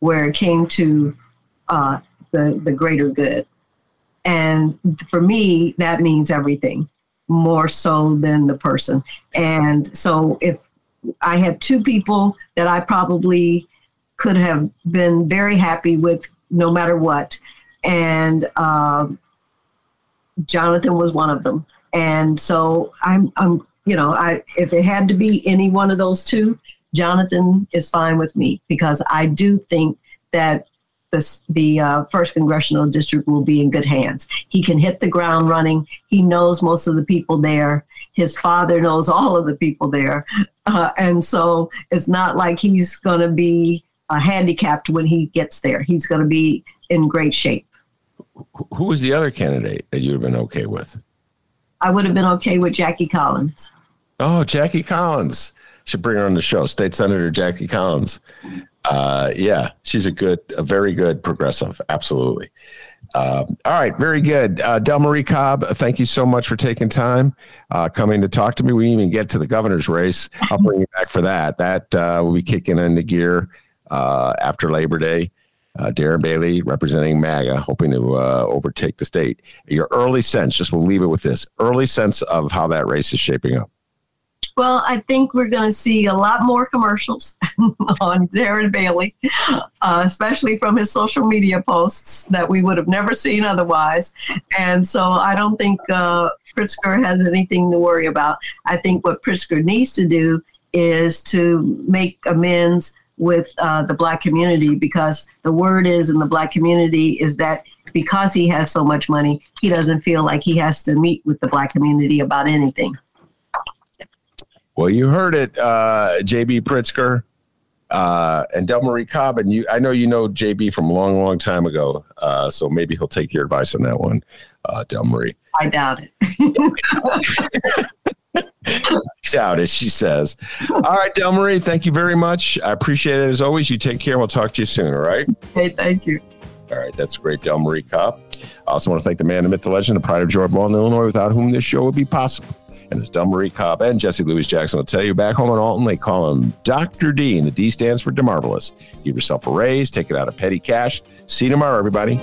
[0.00, 1.16] where it came to
[1.68, 2.00] uh,
[2.32, 3.46] the the greater good.
[4.24, 4.78] And
[5.08, 6.88] for me, that means everything.
[7.28, 9.04] more so than the person.
[9.34, 10.58] And so if
[11.20, 13.68] I have two people that I probably
[14.16, 17.38] could have been very happy with no matter what.
[17.84, 19.08] And uh,
[20.46, 21.66] Jonathan was one of them.
[21.92, 25.98] And so I'm, I'm, you know, I if it had to be any one of
[25.98, 26.58] those two,
[26.94, 29.98] Jonathan is fine with me because I do think
[30.32, 30.67] that
[31.10, 34.28] the, the uh, first congressional district will be in good hands.
[34.48, 35.86] He can hit the ground running.
[36.08, 37.86] He knows most of the people there.
[38.12, 40.26] His father knows all of the people there.
[40.66, 45.60] Uh, and so it's not like he's going to be uh, handicapped when he gets
[45.60, 45.82] there.
[45.82, 47.66] He's going to be in great shape.
[48.74, 50.96] Who was the other candidate that you'd have been okay with?
[51.80, 53.72] I would have been okay with Jackie Collins.
[54.20, 55.52] Oh, Jackie Collins.
[55.84, 56.66] Should bring her on the show.
[56.66, 58.20] State Senator Jackie Collins.
[58.88, 61.80] Uh, yeah, she's a good, a very good progressive.
[61.88, 62.50] Absolutely.
[63.14, 64.60] Um, all right, very good.
[64.60, 67.34] Uh, Delmarie Cobb, thank you so much for taking time
[67.70, 68.72] uh, coming to talk to me.
[68.72, 70.28] We even get to the governor's race.
[70.50, 71.58] I'll bring you back for that.
[71.58, 73.48] That uh, will be kicking into gear
[73.90, 75.30] uh, after Labor Day.
[75.78, 79.42] Uh, Darren Bailey representing MAGA, hoping to uh, overtake the state.
[79.68, 83.12] Your early sense, just we'll leave it with this early sense of how that race
[83.12, 83.70] is shaping up.
[84.58, 87.36] Well, I think we're going to see a lot more commercials
[88.00, 89.14] on Darren Bailey,
[89.82, 94.12] uh, especially from his social media posts that we would have never seen otherwise.
[94.58, 98.38] And so I don't think uh, Pritzker has anything to worry about.
[98.66, 100.42] I think what Pritzker needs to do
[100.72, 106.26] is to make amends with uh, the black community because the word is in the
[106.26, 110.56] black community is that because he has so much money, he doesn't feel like he
[110.56, 112.96] has to meet with the black community about anything.
[114.78, 117.24] Well, you heard it, uh, JB Pritzker
[117.90, 119.40] uh, and Delmarie Cobb.
[119.40, 122.04] And you, I know you know JB from a long, long time ago.
[122.18, 124.22] Uh, so maybe he'll take your advice on that one,
[124.66, 125.34] uh, Delmarie.
[125.58, 126.12] I doubt it.
[129.32, 130.36] doubt it, she says.
[130.70, 132.56] All right, Delmarie, thank you very much.
[132.60, 133.68] I appreciate it as always.
[133.68, 134.16] You take care.
[134.16, 134.94] We'll talk to you soon.
[134.94, 135.26] All right.
[135.54, 136.20] Hey, thank you.
[136.70, 138.20] All right, that's great, Delmarie Cobb.
[138.68, 140.52] I also want to thank the man, the myth, the legend, the pride of George
[140.52, 142.54] Ball in Illinois, without whom this show would be possible.
[142.90, 145.84] And as Delmarie Cobb and Jesse Louis Jackson will tell you, back home in Alton,
[145.84, 147.12] they call him Dr.
[147.12, 148.72] D, and the D stands for DeMarvelous.
[149.04, 151.02] Give yourself a raise, take it out of petty cash.
[151.26, 152.18] See you tomorrow, everybody.